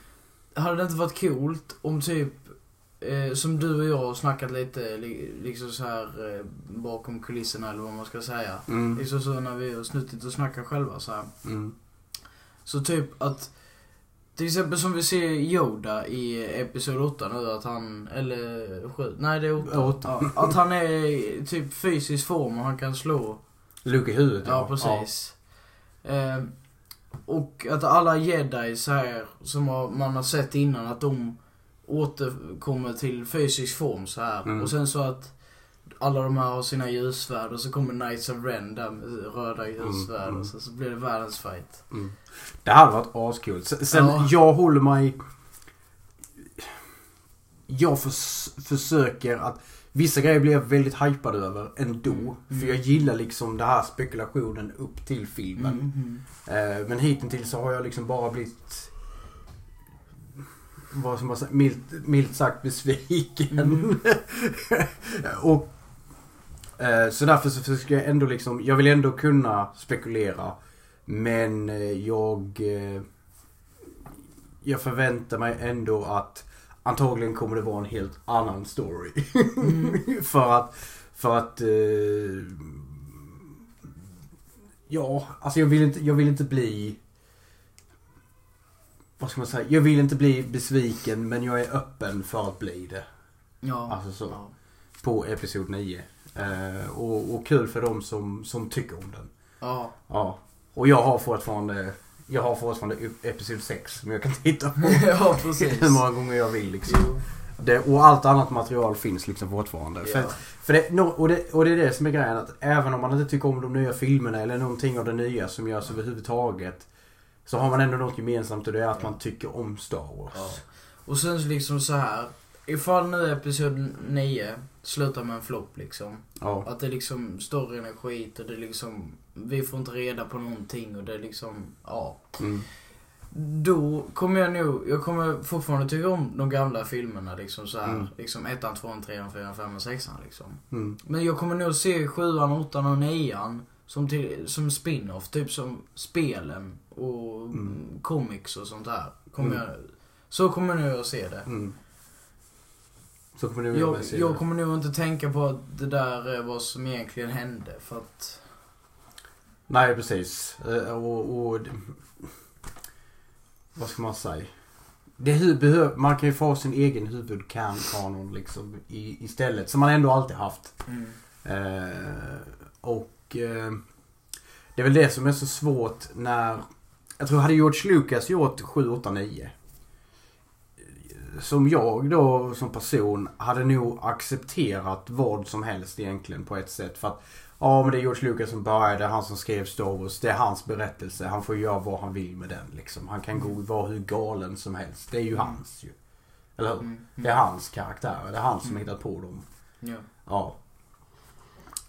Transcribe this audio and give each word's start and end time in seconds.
Hade 0.54 0.76
det 0.76 0.82
inte 0.82 0.94
varit 0.94 1.20
coolt 1.20 1.76
om 1.82 2.00
typ, 2.00 2.32
eh, 3.00 3.34
som 3.34 3.58
du 3.60 3.78
och 3.78 3.84
jag 3.84 4.06
har 4.06 4.14
snackat 4.14 4.50
lite, 4.50 4.96
li, 4.96 5.32
liksom 5.42 5.70
så 5.70 5.84
här 5.84 6.36
eh, 6.36 6.44
bakom 6.68 7.22
kulisserna 7.22 7.70
eller 7.70 7.82
vad 7.82 7.92
man 7.92 8.06
ska 8.06 8.22
säga. 8.22 8.58
Mm. 8.68 8.98
Liksom 8.98 9.20
så 9.20 9.40
när 9.40 9.56
vi 9.56 9.74
har 9.74 9.82
snuttit 9.82 10.24
och 10.24 10.32
snackat 10.32 10.66
själva 10.66 11.00
så 11.00 11.12
här. 11.12 11.24
Mm. 11.44 11.74
Så 12.64 12.80
typ 12.80 13.22
att 13.22 13.50
till 14.34 14.46
exempel 14.46 14.78
som 14.78 14.92
vi 14.92 15.02
ser 15.02 15.30
Yoda 15.30 16.06
i 16.06 16.44
Episod 16.60 17.02
8 17.02 17.28
nu 17.28 17.50
att 17.50 17.64
han, 17.64 18.08
eller 18.08 18.88
7, 18.88 19.16
nej 19.18 19.40
det 19.40 19.46
är 19.46 19.68
8. 19.68 19.84
Åtta. 19.84 20.30
Ja, 20.34 20.42
att 20.42 20.54
han 20.54 20.72
är 20.72 21.46
typ 21.46 21.74
fysisk 21.74 22.26
form 22.26 22.58
och 22.58 22.64
han 22.64 22.78
kan 22.78 22.94
slå. 22.94 23.38
Luke 23.82 24.10
i 24.10 24.14
huvudet 24.14 24.48
Ja, 24.48 24.66
precis. 24.68 25.34
Eh, 26.02 26.44
och 27.30 27.66
att 27.70 27.84
alla 27.84 28.16
jedi 28.16 28.76
så 28.76 28.92
här 28.92 29.26
som 29.42 29.64
man 29.98 30.16
har 30.16 30.22
sett 30.22 30.54
innan 30.54 30.86
att 30.86 31.00
de 31.00 31.38
återkommer 31.86 32.92
till 32.92 33.26
fysisk 33.26 33.78
form 33.78 34.06
så 34.06 34.20
här. 34.20 34.42
Mm. 34.42 34.62
Och 34.62 34.70
sen 34.70 34.86
så 34.86 35.02
att 35.02 35.32
alla 35.98 36.22
de 36.22 36.36
här 36.36 36.44
har 36.44 36.62
sina 36.62 36.90
ljussvärd 36.90 37.52
och 37.52 37.60
så 37.60 37.70
kommer 37.70 37.92
Knights 37.92 38.28
of 38.28 38.44
Ren 38.44 38.74
där 38.74 38.90
med 38.90 39.34
röda 39.34 39.68
ljussvärd 39.68 40.28
mm. 40.28 40.40
och 40.40 40.46
så, 40.46 40.60
så 40.60 40.70
blir 40.70 40.90
det 40.90 40.96
världens 40.96 41.38
fight. 41.38 41.84
Mm. 41.90 42.12
Det 42.62 42.70
hade 42.70 42.92
varit 42.92 43.10
askul. 43.14 43.64
Sen, 43.64 43.86
sen 43.86 44.06
Ja. 44.06 44.28
jag 44.30 44.52
håller 44.52 44.80
mig... 44.80 45.18
Jag 47.66 48.00
förs 48.00 48.48
försöker 48.68 49.36
att... 49.36 49.60
Vissa 49.92 50.20
grejer 50.20 50.40
blir 50.40 50.52
jag 50.52 50.60
väldigt 50.60 51.02
hypad 51.02 51.34
över 51.36 51.72
ändå. 51.76 52.12
Mm. 52.12 52.60
För 52.60 52.66
jag 52.66 52.76
gillar 52.76 53.14
liksom 53.14 53.56
den 53.56 53.66
här 53.66 53.82
spekulationen 53.82 54.72
upp 54.76 55.06
till 55.06 55.26
filmen. 55.26 55.72
Mm, 55.72 56.20
Eh, 56.46 56.86
men 56.88 56.98
hittills 56.98 57.50
så 57.50 57.62
har 57.62 57.72
jag 57.72 57.82
liksom 57.82 58.06
bara 58.06 58.30
blivit... 58.30 58.90
Vad 60.92 61.18
som 61.18 61.36
säger, 61.36 61.52
milt, 61.52 61.78
milt 62.06 62.34
sagt 62.36 62.62
besviken. 62.62 63.58
Mm. 63.58 64.00
och 65.42 65.68
eh, 66.78 67.10
Så 67.10 67.26
därför 67.26 67.50
så 67.50 67.62
försöker 67.62 67.94
jag 67.94 68.04
ändå 68.04 68.26
liksom, 68.26 68.60
jag 68.64 68.76
vill 68.76 68.86
ändå 68.86 69.12
kunna 69.12 69.68
spekulera. 69.76 70.52
Men 71.04 71.68
eh, 71.68 71.92
jag... 71.92 72.60
Eh, 72.60 73.02
jag 74.62 74.80
förväntar 74.80 75.38
mig 75.38 75.56
ändå 75.60 76.04
att 76.04 76.44
antagligen 76.82 77.34
kommer 77.34 77.56
det 77.56 77.62
vara 77.62 77.78
en 77.78 77.90
helt 77.90 78.18
annan 78.24 78.64
story. 78.64 79.12
Mm. 79.56 80.22
för 80.22 80.52
att, 80.52 80.74
för 81.14 81.38
att... 81.38 81.60
Eh, 81.60 82.56
ja, 84.88 85.26
alltså 85.40 85.60
jag 85.60 85.66
vill 85.66 85.82
inte, 85.82 86.04
jag 86.04 86.14
vill 86.14 86.28
inte 86.28 86.44
bli... 86.44 86.96
Vad 89.18 89.30
ska 89.30 89.40
man 89.40 89.46
säga? 89.46 89.66
Jag 89.68 89.80
vill 89.80 89.98
inte 89.98 90.16
bli 90.16 90.42
besviken 90.42 91.28
men 91.28 91.42
jag 91.42 91.60
är 91.60 91.76
öppen 91.76 92.22
för 92.22 92.48
att 92.48 92.58
bli 92.58 92.86
det. 92.86 93.04
Ja. 93.60 93.92
Alltså 93.92 94.12
så. 94.12 94.30
ja. 94.30 94.48
På 95.02 95.24
Episod 95.24 95.70
9. 95.70 96.02
Eh, 96.34 96.90
och, 96.90 97.34
och 97.34 97.46
kul 97.46 97.68
för 97.68 97.82
dem 97.82 98.02
som, 98.02 98.44
som 98.44 98.70
tycker 98.70 98.98
om 98.98 99.10
den. 99.10 99.30
Ja. 99.60 99.90
Ja. 100.06 100.38
Och 100.74 100.88
jag 100.88 101.02
har 101.02 101.18
fortfarande... 101.18 101.92
Jag 102.32 102.42
har 102.42 102.54
fortfarande 102.54 102.96
Episod 103.22 103.62
6 103.62 104.00
som 104.00 104.10
jag 104.10 104.22
kan 104.22 104.32
titta 104.34 104.70
på. 104.70 104.80
ja. 105.06 105.36
Hur 105.80 105.90
många 105.90 106.10
gånger 106.10 106.34
jag 106.34 106.48
vill 106.48 106.70
liksom. 106.70 106.98
Jo. 107.06 107.20
Det, 107.64 107.78
och 107.78 108.06
allt 108.06 108.24
annat 108.24 108.50
material 108.50 108.94
finns 108.96 109.26
liksom 109.28 109.50
fortfarande. 109.50 110.04
För, 110.04 110.18
Ja. 110.18 110.24
för 110.62 110.72
det, 110.72 110.90
no, 110.92 111.02
och, 111.02 111.28
det, 111.28 111.52
och 111.52 111.64
det 111.64 111.70
är 111.70 111.76
det 111.76 111.92
som 111.92 112.06
är 112.06 112.10
grejen 112.10 112.36
att 112.36 112.50
även 112.60 112.94
om 112.94 113.00
man 113.00 113.12
inte 113.18 113.30
tycker 113.30 113.48
om 113.48 113.60
de 113.60 113.72
nya 113.72 113.92
filmerna 113.92 114.40
eller 114.40 114.58
någonting 114.58 114.98
av 114.98 115.04
det 115.04 115.12
nya 115.12 115.48
som 115.48 115.68
görs 115.68 115.90
överhuvudtaget. 115.90 116.86
Så 117.46 117.58
har 117.58 117.70
man 117.70 117.80
ändå 117.80 117.96
något 117.96 118.18
gemensamt 118.18 118.66
och 118.66 118.72
det 118.72 118.82
är 118.84 118.88
att 118.88 119.02
man 119.02 119.18
tycker 119.18 119.56
om 119.56 119.78
Star 119.78 120.16
Wars. 120.18 120.32
Ja. 120.34 120.50
Och 121.04 121.18
sen 121.18 121.40
så 121.40 121.48
liksom 121.48 121.80
så 121.80 121.92
här. 121.92 122.24
Ifall 122.70 123.10
nu 123.10 123.32
Episod 123.32 123.88
9 124.08 124.54
slutar 124.82 125.24
med 125.24 125.36
en 125.36 125.42
flopp 125.42 125.76
liksom. 125.76 126.16
Ja. 126.40 126.64
Att 126.66 126.80
det 126.80 126.88
liksom 126.88 127.40
storyn 127.40 127.84
är 127.84 127.92
skit 127.92 128.38
och 128.38 128.46
det 128.46 128.56
liksom, 128.56 129.12
vi 129.34 129.62
får 129.62 129.78
inte 129.78 129.90
reda 129.90 130.24
på 130.24 130.38
någonting 130.38 130.96
och 130.96 131.04
det 131.04 131.18
liksom, 131.18 131.64
ja. 131.84 132.16
Mm. 132.40 132.60
Då 133.62 134.04
kommer 134.14 134.40
jag 134.40 134.52
nog, 134.52 134.88
jag 134.88 135.02
kommer 135.02 135.42
fortfarande 135.42 135.88
tycka 135.88 136.08
om 136.08 136.32
de 136.36 136.50
gamla 136.50 136.84
filmerna 136.84 137.34
liksom 137.34 137.66
så 137.66 137.78
här. 137.80 137.88
Mm. 137.94 138.06
Liksom 138.18 138.46
ettan, 138.46 138.74
tvåan, 138.74 139.02
trean, 139.02 139.32
fyran, 139.32 139.54
femman, 139.54 139.80
sexan 139.80 140.14
liksom. 140.24 140.46
Mm. 140.72 140.96
Men 141.04 141.24
jag 141.24 141.38
kommer 141.38 141.54
nog 141.54 141.74
se 141.74 142.06
sjuan, 142.08 142.52
åttan 142.52 142.86
och 142.86 142.98
nian 142.98 143.62
som, 143.86 144.08
till, 144.08 144.44
som 144.48 144.70
spin-off. 144.70 145.28
Typ 145.28 145.50
som 145.52 145.82
spelen 145.94 146.78
och 146.88 147.40
Mm. 147.46 147.98
comics 148.02 148.56
och 148.56 148.66
sånt 148.66 148.84
där. 148.84 149.04
Kommer 149.32 149.48
Mm. 149.56 149.58
jag, 149.68 149.76
så 150.28 150.48
kommer 150.48 150.74
nog 150.74 150.86
jag 150.88 151.06
se 151.06 151.28
det. 151.28 151.42
Så 153.40 153.48
kommer 153.48 153.62
du 153.62 153.78
Jag, 153.78 153.96
jag 154.12 154.36
kommer 154.36 154.54
nog 154.54 154.74
inte 154.74 154.88
tänka 154.90 155.32
på 155.32 155.44
att 155.46 155.78
det 155.78 155.86
där 155.86 156.28
är 156.28 156.42
vad 156.42 156.62
som 156.62 156.86
egentligen 156.86 157.30
hände 157.30 157.74
för 157.80 157.96
att... 157.96 158.40
Nej 159.66 159.94
precis. 159.94 160.58
Eh, 160.68 160.96
Och, 161.04 161.46
och 161.46 161.60
vad 163.74 163.88
ska 163.88 164.02
man 164.02 164.14
säga? 164.14 164.44
Det 165.16 165.32
hu- 165.32 165.58
behöv, 165.58 165.98
man 165.98 166.16
kan 166.18 166.28
ju 166.28 166.32
få 166.34 166.56
sin 166.56 166.72
egen 166.72 167.06
huvudkanon 167.06 168.32
liksom 168.34 168.76
i, 168.88 169.24
istället. 169.24 169.70
Som 169.70 169.80
man 169.80 169.90
ändå 169.90 170.10
alltid 170.10 170.36
haft. 170.36 170.74
Mm. 170.88 171.06
Eh, 171.44 172.38
och 172.80 173.36
eh, 173.36 173.72
det 174.74 174.82
är 174.82 174.84
väl 174.84 174.94
det 174.94 175.08
som 175.10 175.26
är 175.26 175.32
så 175.32 175.46
svårt 175.46 176.04
när... 176.14 176.62
Jag 177.18 177.28
tror 177.28 177.38
hade 177.40 177.54
George 177.54 177.92
Lucas 177.92 178.30
gjort 178.30 178.60
7, 178.60 178.88
8, 178.90 179.10
9. 179.10 179.50
Som 181.40 181.68
jag 181.68 182.10
då 182.10 182.54
som 182.54 182.68
person 182.72 183.28
hade 183.36 183.64
nog 183.64 183.98
accepterat 184.02 185.04
vad 185.10 185.46
som 185.46 185.62
helst 185.62 186.00
egentligen 186.00 186.44
på 186.44 186.56
ett 186.56 186.70
sätt. 186.70 186.98
För 186.98 187.08
att 187.08 187.22
ja 187.58 187.82
men 187.82 187.90
det 187.90 187.98
är 187.98 188.00
George 188.00 188.28
Lucas 188.30 188.50
som 188.50 188.62
började, 188.62 189.06
han 189.06 189.22
som 189.22 189.36
skrev 189.36 189.64
Star 189.64 189.98
Wars. 189.98 190.20
Det 190.20 190.28
är 190.30 190.34
hans 190.38 190.64
berättelse. 190.64 191.26
Han 191.28 191.42
får 191.42 191.56
göra 191.56 191.78
vad 191.78 192.00
han 192.00 192.12
vill 192.12 192.36
med 192.36 192.48
den 192.48 192.66
liksom. 192.76 193.08
Han 193.08 193.20
kan 193.20 193.40
gå 193.40 193.48
vara 193.48 193.86
hur 193.86 193.98
galen 193.98 194.56
som 194.56 194.74
helst. 194.74 195.10
Det 195.10 195.16
är 195.18 195.22
ju 195.22 195.34
Mm. 195.34 195.46
hans 195.46 195.84
ju. 195.84 195.92
Eller 196.56 196.68
hur? 196.70 196.80
Mm. 196.80 197.06
Det 197.14 197.28
är 197.28 197.36
hans 197.36 197.68
karaktär. 197.68 198.18
Det 198.30 198.36
är 198.36 198.42
han 198.42 198.60
som 198.60 198.70
Mm. 198.70 198.82
hittat 198.82 199.00
på 199.00 199.08
dem. 199.20 199.40
Ja. 199.80 199.96
Ja. 200.26 200.54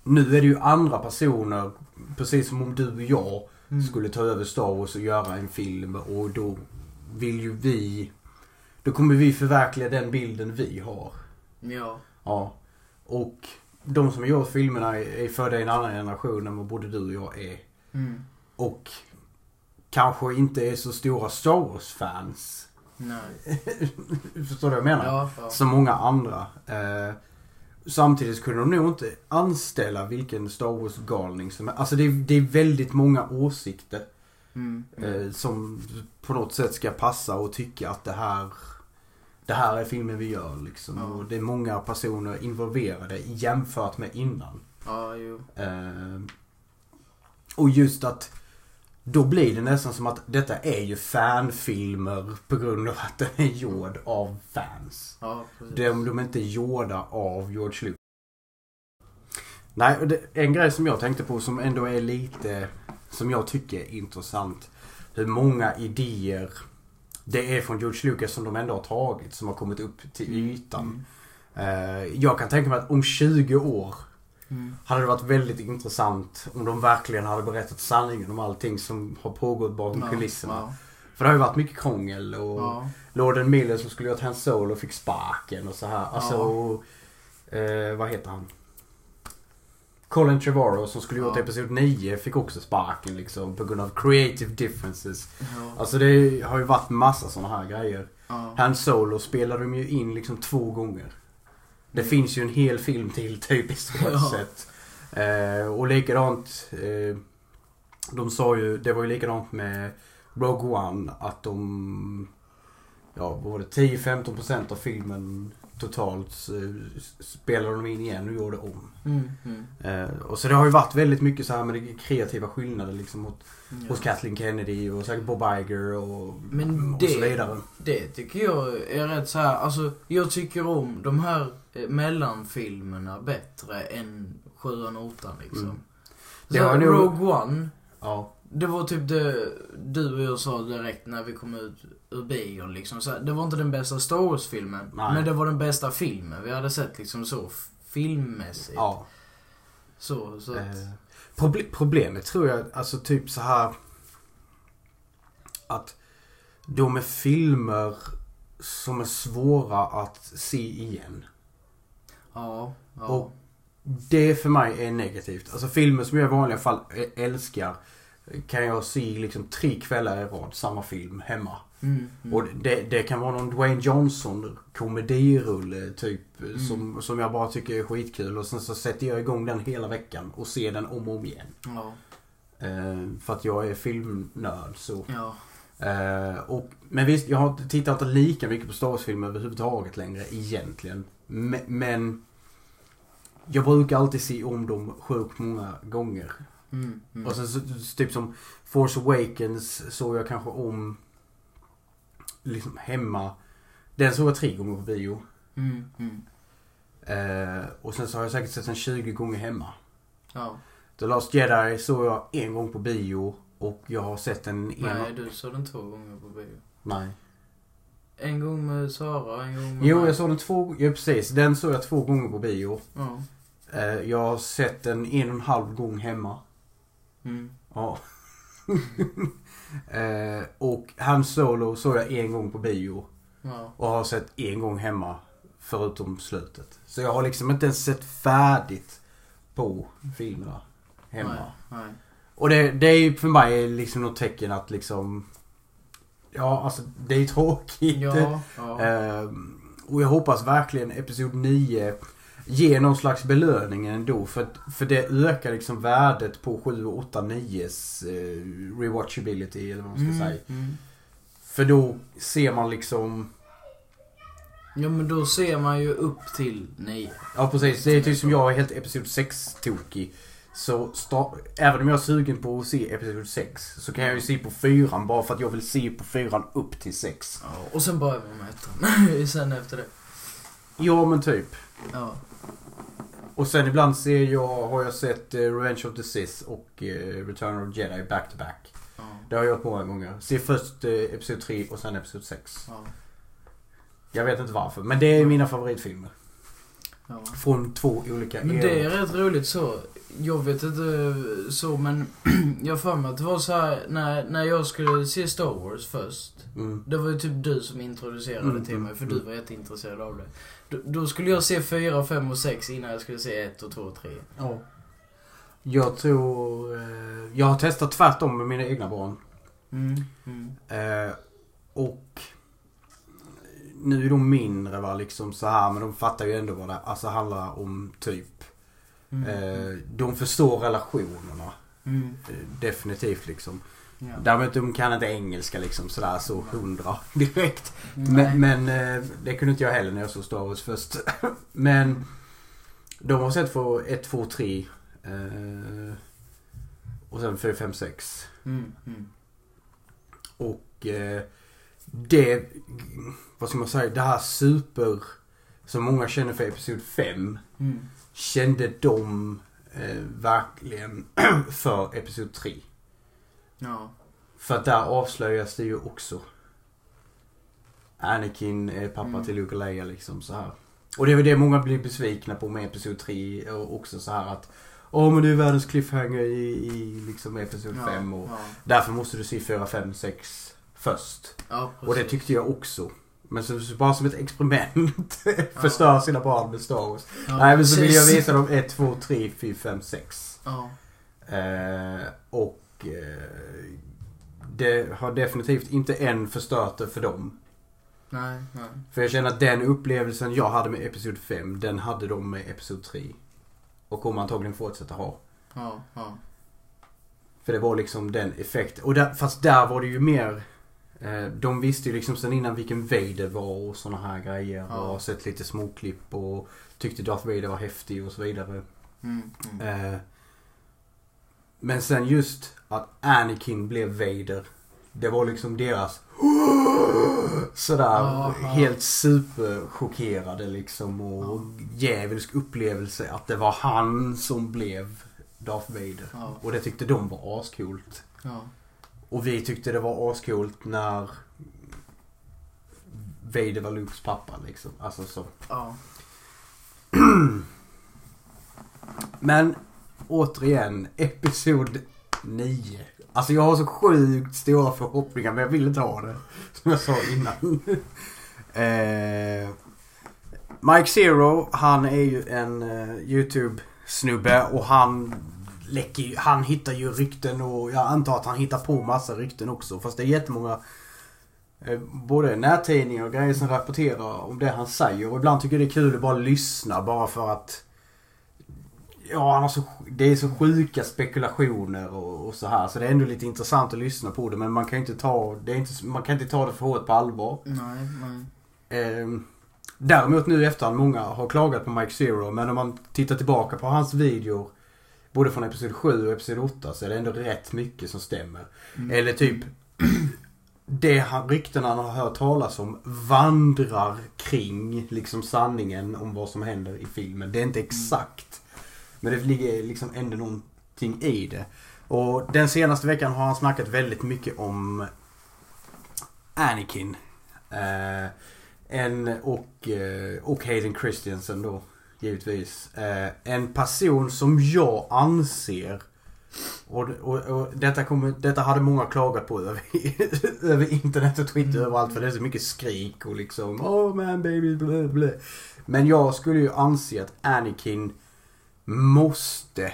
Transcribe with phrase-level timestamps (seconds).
[0.04, 1.72] Nu är det ju andra personer,
[2.18, 3.84] precis som om du och jag Mm.
[3.84, 6.58] skulle ta över Star Wars och göra en film och då
[7.16, 8.12] vill ju vi...
[8.84, 11.12] Då kommer vi förverkliga den bilden vi har.
[11.60, 12.00] Ja.
[12.24, 12.54] Ja.
[13.06, 13.48] Och
[13.84, 17.18] de som har gjort filmerna är födda i en annan generation än vad både du
[17.18, 17.60] och jag är.
[17.92, 18.24] Mm.
[18.56, 18.90] Och
[19.90, 22.68] kanske inte är så stora Star Wars-fans.
[22.98, 23.62] Nej.
[24.50, 25.06] Förstår du vad jag menar?
[25.06, 25.50] Ja, ja.
[25.50, 26.46] Som många andra.
[26.66, 27.14] Eh,
[27.86, 31.74] samtidigt kunde de nog inte anställa vilken Star Wars-galning som är.
[31.74, 34.02] Alltså det är, det är väldigt många åsikter.
[34.54, 34.84] Mm.
[34.98, 35.28] Mm.
[35.28, 35.82] Eh, som
[36.22, 38.50] på något sätt ska passa och tycka att det här
[39.46, 40.98] det här är filmen vi gör liksom.
[40.98, 41.04] Ja.
[41.04, 44.62] Och det är många personer involverade jämfört med innan.
[44.86, 45.16] Ja.
[45.56, 46.22] Eh,
[47.56, 48.32] och just att
[49.04, 53.48] då blir det nästan som att detta är ju fanfilmer på grund av att den
[53.48, 55.18] är gjord av fans.
[55.22, 55.46] Ja.
[55.76, 57.98] De, de är inte gjorda av George Lucas.
[59.74, 62.68] Nej, det, en grej som jag tänkte på som ändå är lite,
[63.12, 64.70] som jag tycker är intressant.
[65.14, 66.50] Hur många idéer
[67.24, 70.34] det är från George Lucas som de ändå har tagit, som har kommit upp till
[70.34, 71.06] ytan.
[71.56, 73.96] Eh, jag kan tänka mig att om 20 år
[74.48, 74.76] Mm.
[74.86, 79.32] hade det varit väldigt intressant om de verkligen hade berättat sanningen om allting som har
[79.32, 80.54] pågått bakom Ja, kulisserna.
[80.54, 80.74] Ja.
[81.16, 82.90] För det har ju varit mycket krångel och Ja.
[83.14, 86.06] Lorden Miller som skulle gjort Hans Solo fick sparken och så här.
[86.14, 86.84] Alltså, och,
[87.56, 88.46] eh, vad heter han?
[90.12, 91.42] Colin Trevorrow som skulle gjort Ja.
[91.42, 95.30] Episod 9 fick också sparken liksom på grund av creative differences.
[95.40, 95.46] Ja.
[95.78, 98.08] Alltså det har ju varit massa sådana här grejer.
[98.28, 98.54] Ja.
[98.58, 101.12] Han Solo spelade de ju in liksom två gånger.
[101.92, 104.32] Det finns ju en hel film till typ i stort Ja.
[104.32, 104.68] sett.
[105.12, 106.70] Eh, och likadant.
[106.72, 107.18] Eh,
[108.12, 109.92] de sa ju, det var ju likadant med
[110.34, 112.28] Rogue One att de...
[113.14, 113.66] Ja, vad var det?
[113.66, 118.92] 10-15% av filmen totalt eh, spelade de in igen och gjorde om.
[119.06, 119.32] Mm.
[119.46, 119.66] Mm.
[120.06, 123.26] Eh, och så det har ju varit väldigt mycket så här med kreativa skillnader liksom
[123.26, 123.34] hos,
[123.70, 123.78] Ja.
[123.90, 127.58] hos Kathleen Kennedy och säkert Bob Iger och, Men och det- så vidare.
[127.78, 129.56] Det tycker jag är rätt så här.
[129.56, 135.64] Alltså, jag tycker om de här eh, mellanfilmerna bättre än 7 och 8 liksom.
[135.64, 135.80] Mm.
[136.48, 138.34] Så Det har nog- Rogue One, Ja.
[138.44, 139.46] det var typ det
[139.86, 141.76] du och jag sa direkt när vi kom ut
[142.12, 143.02] ur bion liksom.
[143.02, 144.92] Så det var inte den bästa Star Wars-filmen.
[144.94, 147.50] Men det var den bästa filmen vi hade sett liksom så
[147.86, 148.76] filmmässigt.
[148.76, 149.06] ja.
[149.98, 150.90] Så, så att, Eh,
[151.36, 153.74] proble- problemet tror jag, alltså typ så här
[155.68, 155.96] att
[156.66, 157.96] de är filmer
[158.60, 161.26] som är svåra att se igen.
[162.34, 162.74] ja.
[163.00, 163.06] ja.
[163.06, 163.36] Och
[163.84, 165.50] det för mig är negativt.
[165.52, 166.80] Alltså filmer som jag i vanliga fall
[167.16, 167.76] älskar
[168.48, 171.58] kan jag se liksom tre kvällar i rad, samma film, hemma.
[171.82, 172.34] Mm, mm.
[172.34, 176.60] Och det, det kan vara någon Dwayne Johnson komedirulle typ Mm.
[176.60, 179.88] som, som jag bara tycker är skitkul och sen så sätter jag igång den hela
[179.88, 181.48] veckan och ser den om och om igen.
[181.66, 181.94] Ja.
[182.68, 185.06] Eh, för att jag är filmnörd så.
[185.08, 185.36] Ja.
[185.88, 190.26] Eh, och, men visst, jag har tittar inte lika mycket på Star Wars-filmer överhuvudtaget längre
[190.32, 191.04] egentligen.
[191.28, 192.26] Men, men
[193.46, 196.32] jag brukar alltid se om dem sjukt många gånger.
[196.72, 197.28] Mm, mm.
[197.28, 197.60] Och sen så,
[197.98, 198.34] typ som
[198.66, 200.98] Force Awakens såg jag kanske om
[202.44, 203.34] liksom hemma.
[203.96, 205.22] Den såg jag tre gånger på bio.
[205.56, 206.22] Mm, mm.
[207.02, 209.68] Eh, och sen så har jag säkert sett den 20 gånger hemma.
[210.34, 210.58] Ja.
[211.00, 213.36] The Last Jedi såg jag en gång på bio.
[213.58, 214.76] Och jag har sett den en...
[214.80, 216.58] Nej, du såg den två gånger på bio.
[216.84, 217.10] Nej.
[218.18, 220.06] En gång med Sara, en gång med Jo, mig.
[220.08, 220.76] jag såg den två...
[220.80, 221.30] Ja, precis.
[221.30, 222.82] Den såg jag två gånger på bio.
[222.94, 223.22] Ja.
[223.74, 226.40] Eh, jag har sett den en och en halv gång hemma.
[227.24, 227.52] Mm.
[227.74, 227.98] Ja.
[229.88, 233.06] eh, och Han Solo såg jag en gång på bio.
[233.42, 233.74] Ja.
[233.78, 235.16] Och har sett en gång hemma.
[235.60, 236.80] Förutom slutet.
[236.86, 239.02] Så jag har liksom inte ens sett färdigt
[239.56, 240.62] på filmerna
[241.10, 241.34] hemma.
[241.70, 241.94] Nej, nej.
[242.36, 245.26] Och det, det är ju för mig liksom något tecken att liksom...
[246.32, 247.98] Ja, alltså det är tråkigt.
[248.02, 248.82] Ja, ja.
[248.82, 251.94] Ehm, och jag hoppas verkligen Episod 9
[252.46, 254.26] ger någon slags belöning ändå.
[254.26, 260.00] För, för det ökar liksom värdet på 7, 8, 9s eh, rewatchability eller vad man
[260.00, 260.40] ska Mm, säga.
[260.48, 260.78] mm.
[261.44, 263.30] För då ser man liksom...
[264.76, 267.12] Ja men då ser man ju upp till nio.
[267.36, 270.12] Ja precis, det är typ som jag är helt Episod 6-tokig.
[270.54, 270.92] Så
[271.58, 274.38] även om jag är sugen på att se Episod 6 så kan jag ju se
[274.38, 277.40] på 4 bara för att jag vill se på 4 upp till 6.
[277.44, 279.28] Ja, och sen börjar man med ettan.
[279.28, 279.86] sen efter det.
[280.78, 281.56] Ja men typ.
[281.94, 282.16] Ja.
[283.36, 287.26] Och sen ibland ser jag, har jag sett eh, Revenge of the Sith och eh,
[287.26, 288.74] Return of the Jedi back to back.
[288.98, 289.04] Ja.
[289.30, 290.20] Det har jag gjort många gånger.
[290.20, 292.66] Ser först eh, Episod 3 och sen Episod 6.
[292.68, 292.84] Ja.
[294.12, 296.10] Jag vet inte varför, men det är mina favoritfilmer.
[297.12, 297.34] Ja.
[297.36, 299.80] Från två olika Men det är rätt roligt så.
[300.18, 301.16] Jag vet inte
[301.52, 302.08] så men
[302.64, 305.54] jag har för mig att det var så här när, när jag skulle se Star
[305.54, 306.34] Wars först.
[306.56, 306.84] Mm.
[306.88, 309.18] Det var ju typ du som introducerade Mm, till mig för mm.
[309.18, 310.26] du var jätteintresserad av det.
[310.70, 313.72] Då, då skulle jag se 4, 5 och 6 innan jag skulle se 1 och
[313.72, 314.12] 2 och 3.
[314.38, 314.60] Ja.
[315.64, 316.76] Jag tror...
[316.76, 316.82] Eh,
[317.34, 319.18] jag har testat tvärtom med mina egna barn.
[319.72, 320.04] Mm.
[320.26, 321.08] Mm.
[321.08, 321.14] Eh,
[321.74, 322.22] och
[323.84, 326.78] nu är de mindre va, liksom så här men de fattar ju ändå vad det
[326.78, 328.44] alltså, handlar om typ.
[329.10, 329.30] Mm.
[329.30, 331.52] Eh, de förstår relationerna.
[331.84, 332.18] Mm.
[332.30, 333.62] Eh, definitivt liksom.
[334.00, 334.08] Ja.
[334.24, 337.74] Däremot de kan inte engelska liksom sådär så hundra direkt.
[337.96, 338.38] Nej.
[338.38, 340.96] Men, men eh, det kunde inte jag heller när jag såg Star Wars först.
[341.52, 342.06] men
[343.00, 344.66] de har sett för 1, 2, 3.
[345.04, 345.94] Eh,
[347.10, 348.28] och sen 4, 5, 6.
[348.46, 348.72] Mm.
[348.88, 349.10] Mm.
[350.38, 351.22] Och eh,
[351.92, 352.50] det,
[353.38, 355.00] vad ska man säga, det här super
[355.66, 357.80] som många känner för Episod 5 Mm.
[358.14, 359.40] kände de
[359.74, 361.06] eh, verkligen
[361.52, 362.56] för Episod 3.
[363.58, 363.92] Ja.
[364.38, 366.22] För att där avslöjas det ju också.
[367.98, 369.24] Anakin är pappa Mm.
[369.26, 370.52] till Luke och Leia liksom så här.
[370.98, 374.12] Och det är väl det många blir besvikna på med Episod 3 och också så
[374.12, 374.52] här att
[374.94, 377.86] Åh men det är världens cliffhanger i, i liksom Episod Ja.
[377.86, 378.38] 5 och Ja.
[378.64, 381.28] därför måste du se 4, 5, 6 först.
[381.50, 382.92] Ja, Och det tyckte jag också.
[383.22, 385.14] Men så, så bara som ett experiment
[385.62, 387.06] förstör sina barn med Star Wars.
[387.28, 390.40] Ja, Nej men så vill jag visa dem 1, 2, 3, 4, 5, 6.
[390.44, 390.70] Ja.
[391.38, 393.24] Eh, och eh,
[394.54, 397.40] det har definitivt inte än förstört det för dem.
[398.10, 398.66] Nej, nej.
[398.92, 402.42] För jag känner att den upplevelsen jag hade med Episod 5, den hade de med
[402.50, 403.04] Episod 3.
[403.90, 405.18] Och kommer antagligen fortsätta ha.
[405.54, 406.18] Ja, ja.
[407.44, 408.84] För det var liksom den effekten.
[408.84, 410.44] Och där, fast där var det ju mer...
[411.02, 414.66] Eh, de visste ju liksom sen innan vilken Vader var och såna här grejer.
[414.70, 414.78] Ja.
[414.78, 418.62] Och sett lite småklipp och tyckte Darth Vader var häftig och så vidare.
[419.04, 419.32] Mm.
[419.52, 419.94] Mm.
[419.94, 420.00] Eh,
[421.60, 424.44] men sen just att Anakin blev Vader.
[424.92, 426.00] Det var liksom deras
[427.54, 428.32] sådär Aha.
[428.32, 431.42] helt superchockerade liksom och
[431.76, 435.04] djävulsk upplevelse att det var han som blev
[435.38, 436.08] Darth Vader.
[436.14, 436.38] Ja.
[436.42, 438.04] Och det tyckte de var ascoolt.
[439.12, 441.10] Och vi tyckte det var ascoolt när
[443.24, 444.72] Vader var Lukes pappa liksom.
[444.80, 445.26] Alltså så.
[445.50, 445.76] Ja.
[449.20, 449.56] Men
[450.08, 451.80] återigen, Episod
[452.24, 452.80] 9.
[453.14, 456.16] Alltså jag har så sjukt stora förhoppningar men jag vill inte ha det.
[456.54, 457.60] Som jag sa innan.
[458.54, 459.50] eh,
[460.60, 465.16] Mike Zero, han är ju en eh, YouTube-snubbe och han
[465.72, 469.50] läcker ju, han hittar ju rykten och jag antar att han hittar på massa rykten
[469.50, 469.80] också.
[469.80, 470.60] Fast det är jättemånga
[471.66, 475.12] eh, både nättidningar och grejer som rapporterar om det han säger.
[475.12, 477.64] Och ibland tycker jag det är kul att bara lyssna bara för att
[479.14, 482.68] Ja, han har så, det är så sjuka spekulationer och, och så här.
[482.68, 484.38] Så det är ändå lite intressant att lyssna på det.
[484.38, 486.86] Men man kan inte ta det, är inte, man kan inte ta det för hårt
[486.86, 487.38] på allvar.
[487.44, 488.26] Nej, nej.
[488.82, 489.26] Ehm,
[489.78, 492.32] däremot nu i efterhand, många har klagat på Mike Zero.
[492.32, 494.48] Men om man tittar tillbaka på hans videor.
[495.12, 498.46] Både från Episod 7 och Episod 8 så är det ändå rätt mycket som stämmer.
[498.78, 498.92] Mm.
[498.92, 499.46] Eller typ
[500.66, 506.42] det han, ryktena han har hört talas om vandrar kring liksom sanningen om vad som
[506.42, 507.32] händer i filmen.
[507.32, 508.42] Det är inte exakt.
[509.00, 511.46] Men det ligger liksom ändå någonting i det.
[511.88, 514.86] Och den senaste veckan har han snackat väldigt mycket om
[516.34, 516.96] Anakin.
[517.50, 518.10] Eh,
[518.68, 521.62] en och, eh, och Hayden Christensen då,
[522.02, 522.70] givetvis.
[522.78, 525.82] Eh, en person som jag anser
[526.68, 529.62] och, och, och detta, kommer, detta hade många klagat på över,
[530.52, 531.66] över internet och Twitter Mm.
[531.66, 535.14] överallt för det är så mycket skrik och liksom Oh man baby blä, blä.
[535.66, 537.94] Men jag skulle ju anse att Anakin
[538.66, 539.74] måste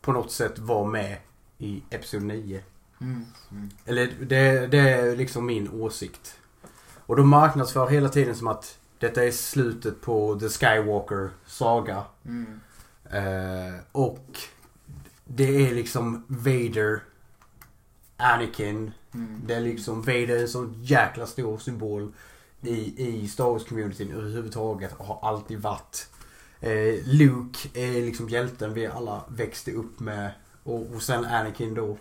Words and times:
på 0.00 0.12
något 0.12 0.32
sätt 0.32 0.58
vara 0.58 0.90
med 0.90 1.16
i 1.58 1.82
Episod 1.90 2.22
9. 2.22 2.62
Mm. 3.00 3.24
Mm. 3.50 3.70
Eller 3.84 4.12
det, 4.26 4.66
det 4.66 4.78
är 4.78 5.16
liksom 5.16 5.46
min 5.46 5.70
åsikt. 5.70 6.36
Och 7.06 7.16
de 7.16 7.28
marknadsför 7.28 7.86
hela 7.86 8.08
tiden 8.08 8.34
som 8.34 8.46
att 8.46 8.78
detta 8.98 9.24
är 9.24 9.30
slutet 9.30 10.00
på 10.00 10.40
The 10.40 10.48
Skywalker 10.48 11.30
saga. 11.46 12.04
Mm. 12.24 12.60
Eh, 13.10 13.80
och 13.92 14.38
det 15.24 15.66
är 15.66 15.74
liksom 15.74 16.24
Vader, 16.26 17.02
Anakin. 18.16 18.92
Mm. 19.14 19.42
Det 19.46 19.54
är 19.54 19.60
liksom 19.60 20.02
Vader 20.02 20.36
är 20.36 20.40
en 20.40 20.48
så 20.48 20.72
jäkla 20.82 21.26
stor 21.26 21.58
symbol 21.58 22.12
i, 22.60 23.06
i 23.08 23.28
Star 23.28 23.44
Wars-communityn 23.44 24.12
överhuvudtaget 24.12 24.92
och 24.96 25.06
har 25.06 25.28
alltid 25.28 25.60
varit. 25.60 26.08
Eh, 26.60 26.94
Luke 27.04 27.68
är 27.74 28.02
liksom 28.02 28.28
hjälten 28.28 28.74
vi 28.74 28.86
alla 28.86 29.24
växte 29.28 29.72
upp 29.72 30.00
med. 30.00 30.30
Och, 30.62 30.86
och 30.94 31.02
sen 31.02 31.24
Anakin 31.24 31.74
då. 31.74 31.98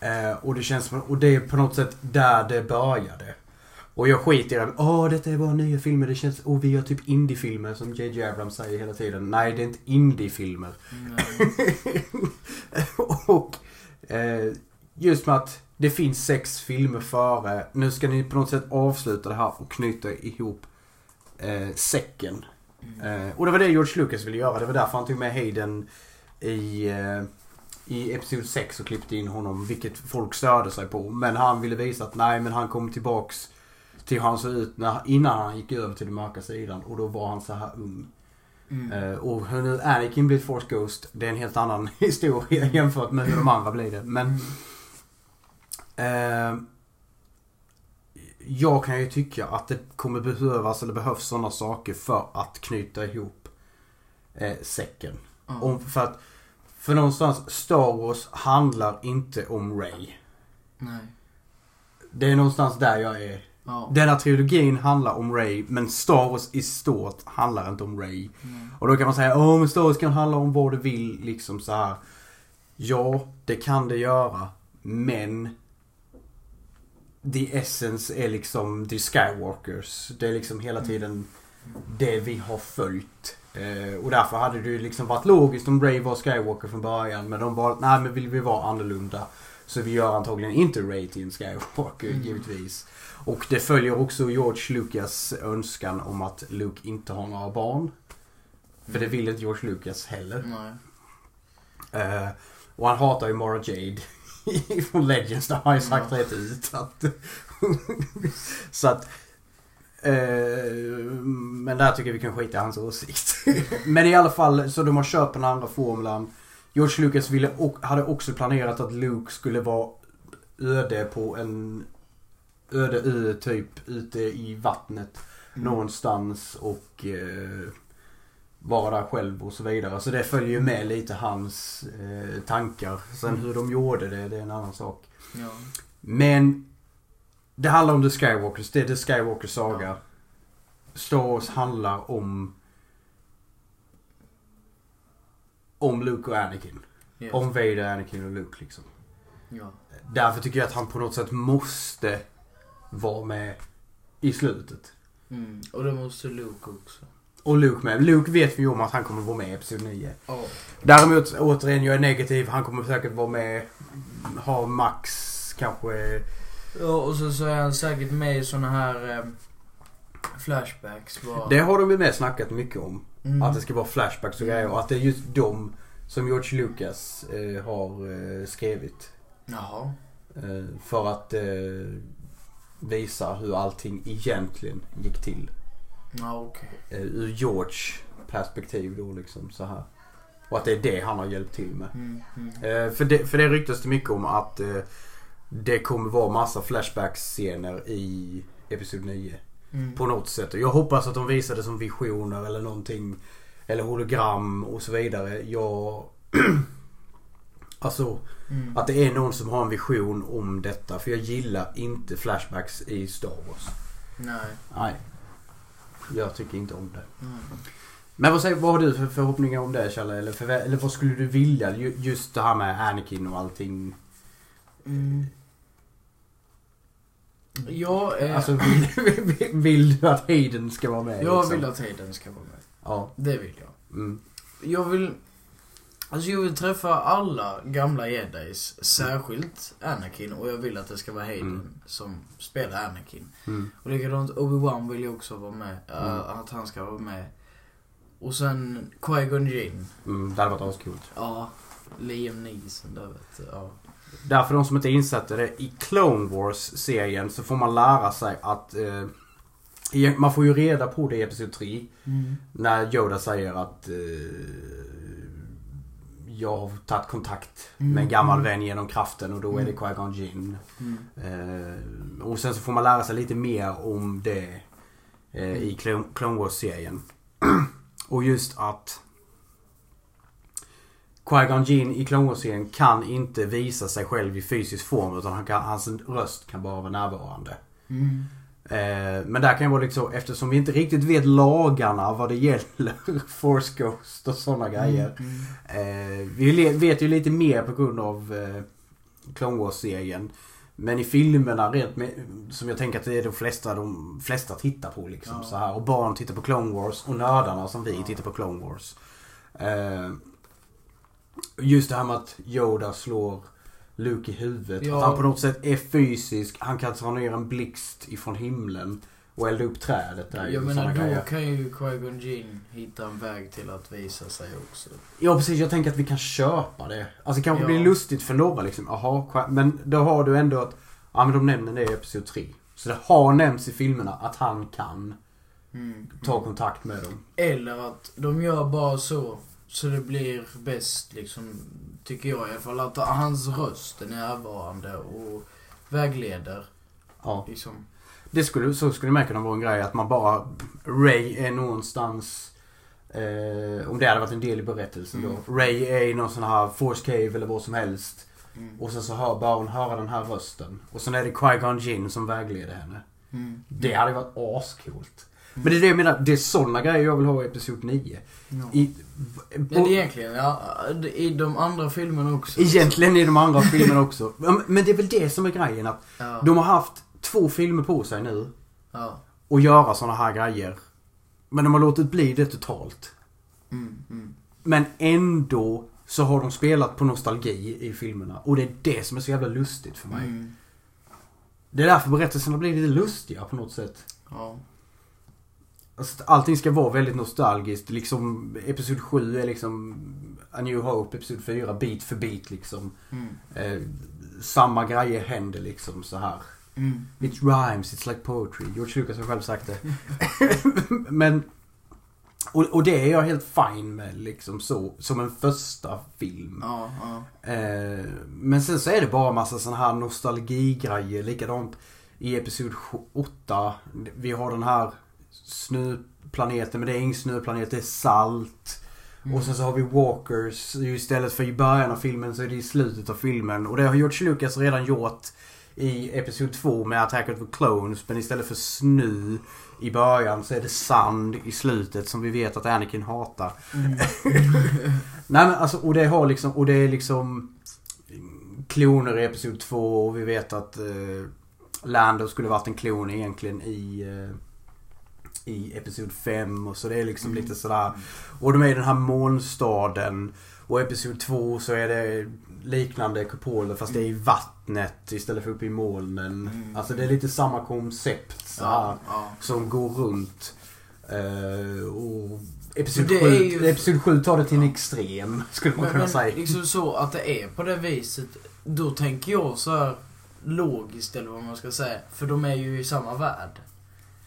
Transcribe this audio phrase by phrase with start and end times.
[0.00, 3.34] Eh, och det känns som, och det är på något sätt där det började.
[3.94, 4.72] Och jag skiter i det.
[4.76, 6.06] Åh, detta är bara nya filmer.
[6.06, 9.30] Det känns, och vi gör typ indiefilmer som JJ Abrams säger hela tiden.
[9.30, 10.72] Nej, det är inte indiefilmer.
[13.26, 13.56] Och
[14.12, 14.52] eh,
[14.94, 17.66] just med att det finns sex filmer före.
[17.72, 20.66] Nu ska ni på något sätt avsluta det här och knyta ihop
[21.38, 22.44] eh, säcken.
[22.82, 23.28] Mm.
[23.28, 24.58] Eh, och det var det George Lucas ville göra.
[24.58, 25.88] Det var därför han tog med Hayden
[26.40, 27.22] i, eh,
[27.86, 29.66] i Episod 6 och klippte in honom.
[29.66, 31.10] Vilket folk störde sig på.
[31.10, 33.48] Men han ville visa att nej men han kom tillbaks
[34.04, 36.82] till hur han såg ut när, innan han gick över till den mörka sidan.
[36.82, 38.06] Och då var han så här ung.
[38.70, 38.92] Mm.
[38.92, 43.10] Eh, och hur nu Anakin blir Force Ghost, det är en helt annan historia jämfört
[43.10, 44.02] med hur de andra blir det.
[44.02, 44.38] Men
[45.96, 46.56] Mm.
[46.56, 46.62] eh,
[48.46, 53.04] jag kan ju tycka att det kommer behövas, eller behövs sådana saker för att knyta
[53.04, 53.48] ihop
[54.34, 55.14] eh, säcken.
[55.46, 55.60] Ja.
[55.60, 56.18] Om, för att,
[56.78, 60.06] för någonstans, Star Wars handlar inte om Ray.
[60.78, 61.06] Nej.
[62.10, 63.44] Det är någonstans där jag är.
[63.64, 63.90] Ja.
[63.94, 68.28] Denna trilogin handlar om Ray, men Star Wars i stort handlar inte om Ray.
[68.44, 68.68] Mm.
[68.78, 71.20] Och då kan man säga, åh men Star Wars kan handla om vad du vill,
[71.20, 71.94] liksom så här.
[72.76, 74.48] Ja, det kan det göra.
[74.82, 75.48] Men
[77.32, 80.08] the essence är liksom the Skywalkers.
[80.20, 81.24] Det är liksom hela tiden
[81.98, 83.36] det vi har följt.
[83.54, 87.28] Eh, och därför hade det ju liksom varit logiskt om Ray var Skywalker från början.
[87.28, 89.26] Men de var nej men vill vi vara annorlunda.
[89.66, 92.22] Så vi gör antagligen inte Ray till en Skywalker Mm.
[92.22, 92.86] givetvis.
[93.24, 97.90] Och det följer också George Lucas önskan om att Luke inte har några barn.
[98.86, 100.44] För det vill inte George Lucas heller.
[101.92, 102.28] Eh,
[102.76, 104.02] och han hatar ju Mara Jade
[104.90, 105.48] från Legends.
[105.48, 106.18] Det har ju sagt Ja.
[106.18, 106.74] rätt ut.
[106.74, 107.04] Att
[108.70, 109.08] så att...
[110.02, 110.72] Eh,
[111.64, 113.34] men där tycker jag vi kan skita i hans åsikt.
[113.86, 116.30] men i alla fall, så de har köpt den andra formulan.
[116.72, 119.88] George Lucas ville, hade också planerat att Luke skulle vara
[120.58, 121.84] öde på en
[122.72, 125.18] öde ö typ ute i vattnet
[125.54, 125.64] Mm.
[125.64, 127.68] någonstans och eh,
[128.58, 130.00] vara där själv och så vidare.
[130.00, 133.00] Så det följer ju med lite hans eh, tankar.
[133.20, 133.40] Sen Mm.
[133.40, 135.04] hur de gjorde det, det är en annan sak.
[135.34, 135.48] Ja.
[136.00, 136.66] Men
[137.54, 138.70] det handlar om The Skywalkers.
[138.70, 139.86] Det är The Skywalker saga.
[139.86, 139.96] Ja.
[140.94, 142.54] Star Wars handlar om
[145.78, 146.78] om Luke och Anakin.
[147.18, 147.32] Ja.
[147.32, 148.84] Om Vader, Anakin och Luke liksom.
[149.48, 149.70] Ja.
[150.14, 152.20] Därför tycker jag att han på något sätt måste
[152.92, 153.54] vara med
[154.20, 154.92] i slutet.
[155.30, 155.60] Mm.
[155.72, 157.06] Och det måste Luke också.
[157.42, 158.04] Och Luke med.
[158.04, 160.10] Luke vet vi ju om att han kommer vara med i Episod 9.
[160.26, 160.44] Ja.
[160.82, 162.48] Däremot återigen, jag är negativ.
[162.48, 163.62] Han kommer säkert vara med,
[164.44, 166.22] ha max kanske...
[166.80, 169.24] Ja, och så, så är han säkert med i såna här eh,
[170.38, 171.48] flashbacks bara.
[171.48, 173.04] Det har de ju med snackat mycket om.
[173.24, 173.42] Mm.
[173.42, 174.68] Att det ska vara flashbacks och grejer.
[174.68, 175.72] Och att det är just de
[176.08, 179.10] som George Lucas eh, har eh, skrivit.
[179.46, 179.92] Jaha.
[180.34, 181.34] Eh, för att
[182.82, 185.50] visa hur allting egentligen gick till.
[186.12, 186.70] Ja, okej.
[186.90, 187.76] Eh, ur George
[188.26, 189.82] perspektiv då liksom så här.
[190.48, 191.88] Och att det är det han har hjälpt till med.
[191.94, 192.22] Mm.
[192.36, 192.48] Mm.
[192.48, 194.76] Eh, för, det, för det ryktas det mycket om att eh,
[195.48, 199.34] det kommer vara massa flashback-scener i Episod 9.
[199.72, 199.92] Mm.
[199.92, 200.54] På något sätt.
[200.54, 203.16] Och jag hoppas att de visar det som visioner eller någonting.
[203.66, 205.42] Eller hologram och så vidare.
[205.42, 206.04] Jag...
[207.84, 208.18] alltså
[208.50, 208.76] Mm.
[208.76, 210.98] att det är någon som har en vision om detta.
[210.98, 213.66] För jag gillar inte flashbacks i Star Wars.
[214.16, 214.40] Nej.
[214.76, 214.94] Nej.
[216.16, 217.26] Jag tycker inte om det.
[217.26, 217.38] Mm.
[218.16, 220.18] Men vad, säger, vad har du för förhoppningar om det Challe?
[220.18, 221.76] Eller, för, eller vad skulle du vilja?
[221.76, 223.94] Ju- Just det här med Anakin och allting.
[224.86, 225.26] Mm.
[227.68, 228.34] Jag är...
[228.34, 228.88] Alltså vill,
[229.54, 231.24] vill du att Hayden ska vara med?
[231.24, 231.56] jag liksom?
[231.56, 232.60] vill att Hayden ska vara med.
[232.84, 233.10] Ja.
[233.16, 233.98] Det vill jag.
[233.98, 234.20] Mm.
[234.62, 235.10] Jag vill...
[236.12, 241.12] Alltså jag vill träffa alla gamla jedis, särskilt Anakin och jag vill att det ska
[241.12, 241.68] vara Hayden Mm.
[241.86, 243.28] som spelar Anakin.
[243.46, 243.70] Mm.
[243.82, 246.20] Och likadant Obi-Wan vill jag också vara med, äh, Mm.
[246.20, 247.24] att han ska vara med.
[248.18, 249.86] Och sen Qui-Gon Jinn.
[250.06, 250.34] Mm.
[250.34, 251.02] Det hade varit ascoolt.
[251.14, 251.50] Ja,
[252.00, 253.44] Liam Neeson där vet du.
[253.52, 253.70] Ja.
[254.28, 255.62] Därför de som inte är insatta det.
[255.62, 258.74] I Clone Wars-serien så får man lära sig att...
[258.74, 259.04] Eh,
[260.16, 261.86] man får ju reda på det i Episod 3.
[262.04, 262.36] Mm.
[262.52, 263.94] När Yoda säger att eh,
[266.38, 268.44] jag har tagit kontakt Mm, med en gammal mm.
[268.52, 269.76] vän genom kraften och då är det Mm.
[269.76, 270.56] Qui-Gon Jinn.
[270.80, 270.98] Mm.
[271.16, 274.60] Eh, och sen så får man lära sig lite mer om det
[275.32, 277.02] eh, i Clone, Clone Wars-serien.
[278.08, 279.00] och just att
[281.24, 285.44] Qui-Gon Jinn i Clone Wars-serien kan inte visa sig själv i fysisk form utan han
[285.44, 287.56] kan, hans röst kan bara vara närvarande.
[287.88, 288.24] Mm.
[288.64, 292.34] Eh, men där kan ju vara liksom, eftersom vi inte riktigt vet lagarna vad det
[292.36, 292.94] gäller
[293.28, 295.16] Force Ghost och sådana grejer.
[295.18, 296.20] Mm.
[296.22, 298.62] Eh, vi vet ju lite mer på grund av eh,
[299.34, 300.30] Clone Wars-serien.
[300.76, 302.10] Men i filmerna rent med,
[302.50, 305.48] som jag tänker att det är de flesta, de flesta tittar på liksom Ja.
[305.48, 305.74] så här.
[305.76, 308.02] Och barn tittar på Clone Wars och nördarna som vi Ja.
[308.02, 308.96] tittar på Clone Wars.
[311.58, 313.40] Just det här med att Yoda slår
[314.02, 314.86] Luke i huvudet.
[314.86, 314.98] Ja.
[314.98, 316.56] Att han på något sätt är fysisk.
[316.58, 319.00] Han kan ta ner en blixt ifrån himlen.
[319.34, 320.48] Och elda upp trädet där.
[320.48, 321.20] Jag menar, då grejer.
[321.20, 324.90] kan ju Qui-Gon Jinn hitta en väg till att visa sig också.
[325.18, 327.06] Ja precis, jag tänker att vi kan köpa det.
[327.24, 327.66] Alltså det kanske Ja.
[327.66, 328.88] blir lustigt för några liksom.
[328.88, 330.76] Qui- men då har du ändå att,
[331.12, 332.46] ja men de nämner det i Episod 3.
[332.74, 335.14] Så det har nämnts i filmerna att han kan
[335.74, 336.06] Mm.
[336.24, 337.12] ta kontakt med dem.
[337.36, 339.38] Eller att de gör bara så,
[339.72, 341.60] så det blir bäst liksom,
[342.04, 342.80] tycker jag i alla fall.
[342.80, 345.42] Att hans röst är närvarande och
[345.88, 346.64] vägleder.
[347.22, 347.44] Ja.
[347.48, 347.86] Liksom.
[348.30, 350.48] Det skulle, så skulle med kunna vara en grej att man bara,
[350.84, 352.52] Ray är någonstans,
[353.08, 355.52] eh, om det hade varit en del i berättelsen då.
[355.52, 358.26] Ray är i någon sån här Force Cave eller vad som helst.
[358.56, 358.80] Mm.
[358.80, 360.80] Och sen så hör, bara hon höra den här rösten.
[360.90, 363.00] Och sen är det Qui-Gon Jinn som vägleder henne.
[363.32, 363.64] Mm.
[363.68, 365.26] Det hade varit ascoolt.
[365.54, 367.84] Men det är det jag menar, det är såna grejer jag vill ha i Episod
[367.84, 368.18] 9.
[368.48, 368.56] Ja.
[368.72, 368.90] I,
[369.68, 370.62] på, är egentligen, ja,
[371.14, 372.60] i de andra filmerna också.
[372.60, 374.32] egentligen i de andra filmerna också.
[374.42, 376.40] Ja, Men det är väl det som är grejen att Ja.
[376.44, 378.46] de har haft två filmer på sig nu
[378.92, 379.20] ja.
[379.48, 380.78] och göra såna här grejer.
[381.48, 383.12] Men de har låtit bli det totalt.
[383.70, 384.34] Mm, mm.
[384.62, 388.38] Men ändå så har de spelat på nostalgi i filmerna.
[388.38, 390.24] Och det är det som är så jävla lustigt för mig.
[390.26, 390.52] Mm.
[391.70, 394.14] Det är därför berättelserna blir lite lustiga på något sätt.
[394.30, 394.56] Ja.
[395.96, 397.90] Alltså, allting ska vara väldigt nostalgiskt.
[397.90, 399.96] Liksom Episod 7 är liksom
[400.50, 402.90] A New Hope, Episod 4 bit för bit liksom.
[403.10, 403.28] Mm.
[403.54, 403.82] Eh,
[404.42, 406.42] samma grejer händer liksom så här.
[406.74, 407.06] Mm.
[407.20, 408.66] It rhymes, it's like poetry.
[408.74, 409.78] George Lucas har själv sagt det.
[411.10, 411.42] Men...
[412.52, 414.94] Och, och det är jag helt fine med liksom så.
[414.98, 416.58] Som en första film.
[416.62, 417.50] Ja, ja.
[417.52, 421.22] Eh, men sen så är det bara massa såna här nostalgigrejer.
[421.22, 421.76] Likadant
[422.18, 422.72] i Episod
[423.12, 423.74] 8.
[424.16, 424.92] Vi har den här
[425.44, 428.82] snöplaneten, men det är ingen snöplanet, det är salt.
[429.24, 429.36] Mm.
[429.36, 430.76] Och sen så har vi Walkers.
[430.76, 433.66] Istället för i början av filmen så är det i slutet av filmen.
[433.66, 435.26] Och det har George Lucas redan gjort
[435.74, 438.08] i Episod 2 med Attack of the Clones.
[438.08, 439.36] Men istället för snö
[439.80, 443.52] i början så är det sand i slutet som vi vet att Anakin hatar.
[443.74, 443.90] Mm.
[445.26, 447.54] Nej men alltså, och det har liksom, och det är liksom
[448.68, 451.26] kloner i Episod 2 och vi vet att eh,
[451.82, 454.36] Lando skulle varit en klon egentligen i eh,
[455.44, 457.42] i Episod 5 och så det är liksom Mm.
[457.42, 457.92] lite sådär.
[458.40, 460.32] Och de är i den här månstaden.
[460.66, 462.26] Och Episod 2 så är det
[462.64, 466.48] liknande kupoler fast det är i vattnet istället för uppe i molnen.
[466.54, 466.76] Mm.
[466.76, 469.28] Alltså det är lite samma koncept så Ja, ja.
[469.40, 470.54] som går runt.
[471.08, 472.40] Eh, och
[472.74, 475.82] Episod Men det 7, är ju- episod 7 tar det till en extrem skulle man
[475.84, 476.36] Men, kunna men säga.
[476.36, 478.26] liksom så att det är på det viset,
[478.64, 479.96] då tänker jag så här
[480.44, 481.98] logiskt eller vad man ska säga.
[482.14, 483.50] För de är ju i samma värld.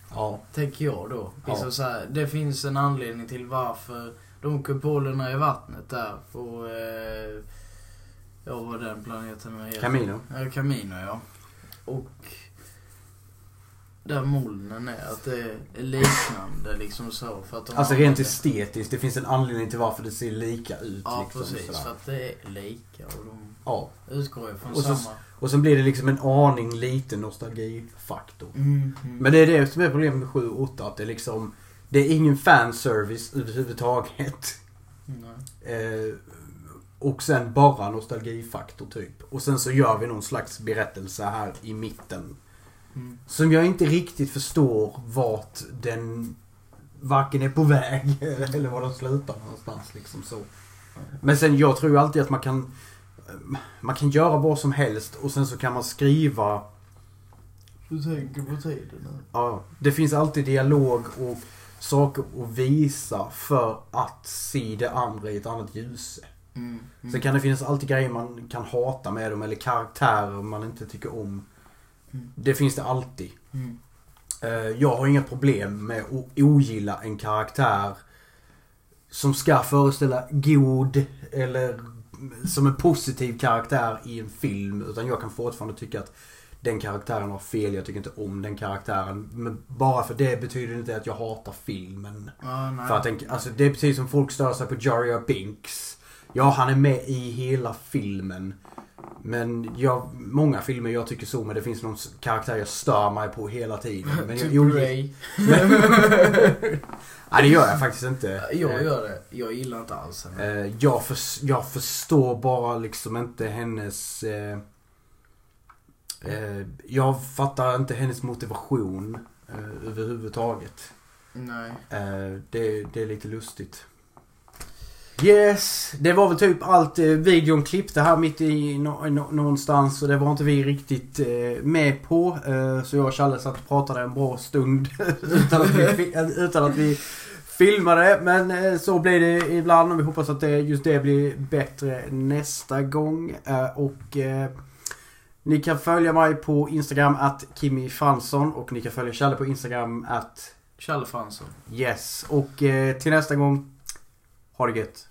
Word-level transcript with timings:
Ja. 0.09 0.39
Tänker 0.53 0.85
jag 0.85 1.09
då. 1.09 1.31
Ja. 1.47 1.71
Så 1.71 1.83
här, 1.83 2.07
det 2.09 2.27
finns 2.27 2.65
en 2.65 2.77
anledning 2.77 3.27
till 3.27 3.45
varför 3.45 4.13
de 4.41 4.63
kupolerna 4.63 5.31
i 5.31 5.35
vattnet 5.35 5.89
där 5.89 6.17
på... 6.31 6.67
Eh, 6.67 7.43
ja, 8.45 8.59
vad 8.59 8.81
den 8.81 9.03
planeten 9.03 9.65
heter. 9.65 9.81
Camino. 9.81 10.19
Ja, 10.29 10.51
Camino 10.51 10.95
ja. 10.95 11.19
Och... 11.85 12.09
Där 14.03 14.23
molnen 14.23 14.87
är, 14.87 15.11
att 15.11 15.23
det 15.23 15.41
är 15.41 15.57
liknande 15.77 16.77
liksom 16.79 17.11
så. 17.11 17.41
För 17.49 17.57
att 17.57 17.65
de 17.65 17.77
Alltså 17.77 17.93
rent 17.93 18.19
estetiskt, 18.19 18.91
det 18.91 18.97
finns 18.97 19.17
en 19.17 19.25
anledning 19.25 19.69
till 19.69 19.79
varför 19.79 20.03
det 20.03 20.11
ser 20.11 20.31
lika 20.31 20.79
ut. 20.79 21.01
Ja, 21.05 21.21
liksom, 21.23 21.41
precis. 21.41 21.65
sådär. 21.65 21.79
För 21.79 21.91
att 21.91 22.05
det 22.05 22.29
är 22.29 22.49
lika 22.49 23.05
och 23.05 23.25
de 23.25 23.44
Ja. 23.65 23.89
utgår 24.11 24.49
ju 24.49 24.57
från 24.57 24.71
Och 24.71 24.77
så- 24.77 24.95
samma... 24.95 25.15
Och 25.39 25.51
sen 25.51 25.61
blir 25.61 25.77
det 25.77 25.83
liksom 25.83 26.07
en 26.07 26.19
aning 26.19 26.75
liten 26.75 27.21
nostalgifaktor. 27.21 28.49
Mm, 28.55 28.95
mm. 29.03 29.17
Men 29.17 29.31
det 29.31 29.37
är 29.37 29.47
det 29.47 29.67
som 29.67 29.81
är 29.81 29.89
problemet 29.89 30.19
med 30.19 30.29
7 30.29 30.49
och 30.49 30.61
8. 30.61 30.87
Att 30.87 30.97
det 30.97 31.03
är 31.03 31.07
liksom... 31.07 31.53
Det 31.89 31.99
är 31.99 32.15
ingen 32.15 32.37
fanservice 32.37 33.33
överhuvudtaget. 33.33 34.59
Nej. 35.05 35.75
Eh, 35.75 36.15
och 36.99 37.23
sen 37.23 37.53
bara 37.53 37.91
nostalgifaktor 37.91 38.85
typ. 38.85 39.23
Och 39.33 39.41
sen 39.41 39.59
så 39.59 39.71
gör 39.71 39.97
vi 39.97 40.07
någon 40.07 40.23
slags 40.23 40.59
berättelse 40.59 41.23
här 41.23 41.53
i 41.61 41.73
mitten. 41.73 42.35
Mm. 42.95 43.19
Som 43.27 43.51
jag 43.51 43.65
inte 43.65 43.85
riktigt 43.85 44.31
förstår 44.31 45.01
vart 45.05 45.59
den 45.81 46.35
varken 47.01 47.41
är 47.41 47.49
på 47.49 47.63
väg 47.63 48.17
eller 48.21 48.69
var 48.69 48.81
den 48.81 48.93
slutar 48.93 49.35
någonstans 49.43 49.93
liksom 49.95 50.23
så. 50.23 50.39
Men 51.21 51.37
sen 51.37 51.57
jag 51.57 51.77
tror 51.77 51.91
ju 51.91 51.97
alltid 51.97 52.21
att 52.21 52.29
man 52.29 52.39
kan 52.39 52.71
man 53.81 53.95
kan 53.95 54.09
göra 54.09 54.37
vad 54.37 54.59
som 54.59 54.71
helst 54.71 55.15
och 55.15 55.31
sen 55.31 55.47
så 55.47 55.57
kan 55.57 55.73
man 55.73 55.83
skriva 55.83 56.61
Du 57.89 58.03
tänker 58.03 58.41
på 58.41 58.61
tiden? 58.61 59.07
Ja, 59.31 59.63
det 59.79 59.91
finns 59.91 60.13
alltid 60.13 60.45
dialog 60.45 61.05
och 61.19 61.37
saker 61.79 62.23
att 62.43 62.49
visa 62.49 63.29
för 63.31 63.79
att 63.91 64.27
se 64.27 64.75
det 64.79 64.91
andra 64.91 65.31
i 65.31 65.37
ett 65.37 65.45
annat 65.45 65.75
ljus. 65.75 66.19
Mm. 66.53 66.79
Mm. 67.01 67.11
Sen 67.11 67.21
kan 67.21 67.33
det 67.33 67.39
finnas 67.39 67.61
alltid 67.61 67.89
grejer 67.89 68.09
man 68.09 68.47
kan 68.51 68.63
hata 68.63 69.11
med 69.11 69.31
dem 69.31 69.41
eller 69.41 69.55
karaktärer 69.55 70.41
man 70.41 70.63
inte 70.63 70.85
tycker 70.85 71.19
om. 71.19 71.45
Mm. 72.11 72.31
Det 72.35 72.53
finns 72.53 72.75
det 72.75 72.83
alltid. 72.83 73.31
Mm. 73.51 73.79
Eh, 74.41 74.49
Jag 74.81 74.95
har 74.95 75.07
inga 75.07 75.23
problem 75.23 75.85
med 75.85 76.01
att 76.01 76.39
ogilla 76.39 77.03
en 77.03 77.17
karaktär 77.17 77.93
som 79.09 79.33
ska 79.33 79.59
föreställa 79.59 80.23
god 80.31 81.05
eller 81.31 81.79
som 82.47 82.67
en 82.67 82.75
positiv 82.75 83.39
karaktär 83.39 83.99
i 84.03 84.19
en 84.19 84.29
film. 84.29 84.85
Utan 84.89 85.07
jag 85.07 85.21
kan 85.21 85.29
fortfarande 85.29 85.77
tycka 85.79 85.99
att 85.99 86.11
den 86.61 86.79
karaktären 86.79 87.31
har 87.31 87.39
fel. 87.39 87.73
Jag 87.73 87.85
tycker 87.85 87.97
inte 87.97 88.21
om 88.21 88.41
den 88.41 88.55
karaktären. 88.55 89.29
Men 89.33 89.63
bara 89.67 90.03
för 90.03 90.13
det 90.13 90.41
betyder 90.41 90.75
inte 90.75 90.95
att 90.95 91.05
jag 91.05 91.13
hatar 91.13 91.53
filmen. 91.65 92.31
Nej. 92.43 92.87
För 92.87 92.95
att 92.95 93.03
den, 93.03 93.19
alltså 93.29 93.49
det 93.57 93.65
är 93.65 93.69
precis 93.69 93.95
som 93.95 94.07
folk 94.07 94.31
stör 94.31 94.53
sig 94.53 94.67
på 94.67 94.75
Jar 94.79 95.03
Jar 95.03 95.23
Binks. 95.27 95.97
Ja, 96.33 96.49
han 96.49 96.69
är 96.69 96.75
med 96.75 97.03
i 97.07 97.31
hela 97.31 97.73
filmen. 97.73 98.53
Men 99.21 99.71
jag, 99.77 100.09
många 100.13 100.61
filmer 100.61 100.89
jag 100.89 101.07
tycker 101.07 101.25
så, 101.25 101.43
men 101.43 101.55
det 101.55 101.61
finns 101.61 101.83
någon 101.83 101.97
karaktär 102.19 102.57
jag 102.57 102.67
stör 102.67 103.09
mig 103.09 103.29
på 103.29 103.47
hela 103.47 103.77
tiden. 103.77 104.11
Men 104.27 104.37
typ 104.37 104.51
jag, 104.53 104.75
Ray. 104.75 105.09
Nej, 107.31 107.41
det 107.43 107.47
gör 107.47 107.67
jag 107.67 107.79
faktiskt 107.79 108.03
inte. 108.03 108.27
Jag 108.53 108.83
gör 108.83 109.01
det. 109.03 109.21
Jag 109.29 109.53
gillar 109.53 109.79
inte 109.79 109.95
alls 109.95 110.25
henne. 110.25 110.61
Eh, 110.65 110.73
jag, 110.79 111.05
förs- 111.05 111.39
jag 111.43 111.69
förstår 111.71 112.35
bara 112.41 112.77
liksom 112.77 113.17
inte 113.17 113.47
hennes... 113.47 114.23
Eh, 114.23 114.57
eh, 116.21 116.65
jag 116.87 117.15
fattar 117.35 117.75
inte 117.75 117.93
hennes 117.93 118.23
motivation 118.23 119.17
eh, 119.49 119.87
överhuvudtaget. 119.87 120.91
Nej. 121.33 121.71
Eh, 121.89 122.39
det, 122.49 122.83
det 122.93 123.01
är 123.01 123.05
lite 123.07 123.27
lustigt. 123.27 123.85
Yes, 125.23 125.91
det 125.99 126.13
var 126.13 126.29
väl 126.29 126.37
typ 126.39 126.57
allt 126.67 126.99
eh, 126.99 127.05
videon 127.05 127.63
klippte 127.63 128.01
här 128.01 128.17
mitt 128.17 128.41
i 128.41 128.77
nå- 128.77 129.05
nå- 129.09 129.27
någonstans 129.31 130.01
och 130.01 130.07
det 130.07 130.17
var 130.17 130.31
inte 130.31 130.43
vi 130.43 130.63
riktigt 130.63 131.19
eh, 131.19 131.63
med 131.63 132.03
på. 132.03 132.37
Eh, 132.45 132.83
så 132.83 132.97
jag 132.97 133.05
och 133.05 133.13
Challe 133.13 133.39
satt 133.39 133.53
och 133.57 133.67
pratade 133.67 134.01
en 134.01 134.13
bra 134.13 134.37
stund 134.37 134.87
utan, 135.21 135.61
att 135.61 135.69
vi, 135.75 136.13
utan 136.37 136.63
att 136.63 136.75
vi 136.75 136.95
filmade. 137.57 138.19
Men 138.23 138.51
eh, 138.51 138.79
så 138.79 138.99
blir 138.99 139.19
det 139.19 139.53
ibland 139.53 139.91
och 139.91 139.99
vi 139.99 140.03
hoppas 140.03 140.29
att 140.29 140.39
det, 140.41 140.59
just 140.59 140.83
det 140.83 140.99
blir 140.99 141.33
bättre 141.37 142.03
nästa 142.11 142.81
gång. 142.81 143.35
Och 143.75 144.17
ni 145.43 145.59
kan 145.59 145.79
följa 145.79 146.13
mig 146.13 146.35
på 146.35 146.69
Instagram 146.69 147.15
att 147.19 147.45
Kimi 147.55 147.89
Fransson 147.89 148.51
och 148.53 148.71
ni 148.71 148.81
kan 148.81 148.91
följa 148.91 149.13
Challe 149.13 149.35
på 149.35 149.45
Instagram 149.45 150.05
att 150.09 150.51
Challe 150.79 151.05
Fransson. 151.05 151.47
Yes. 151.73 152.25
Och 152.29 152.49
till 153.01 153.11
nästa 153.11 153.35
gång, 153.35 153.71
ha 154.57 154.65
det 154.65 154.79
gött. 154.79 155.07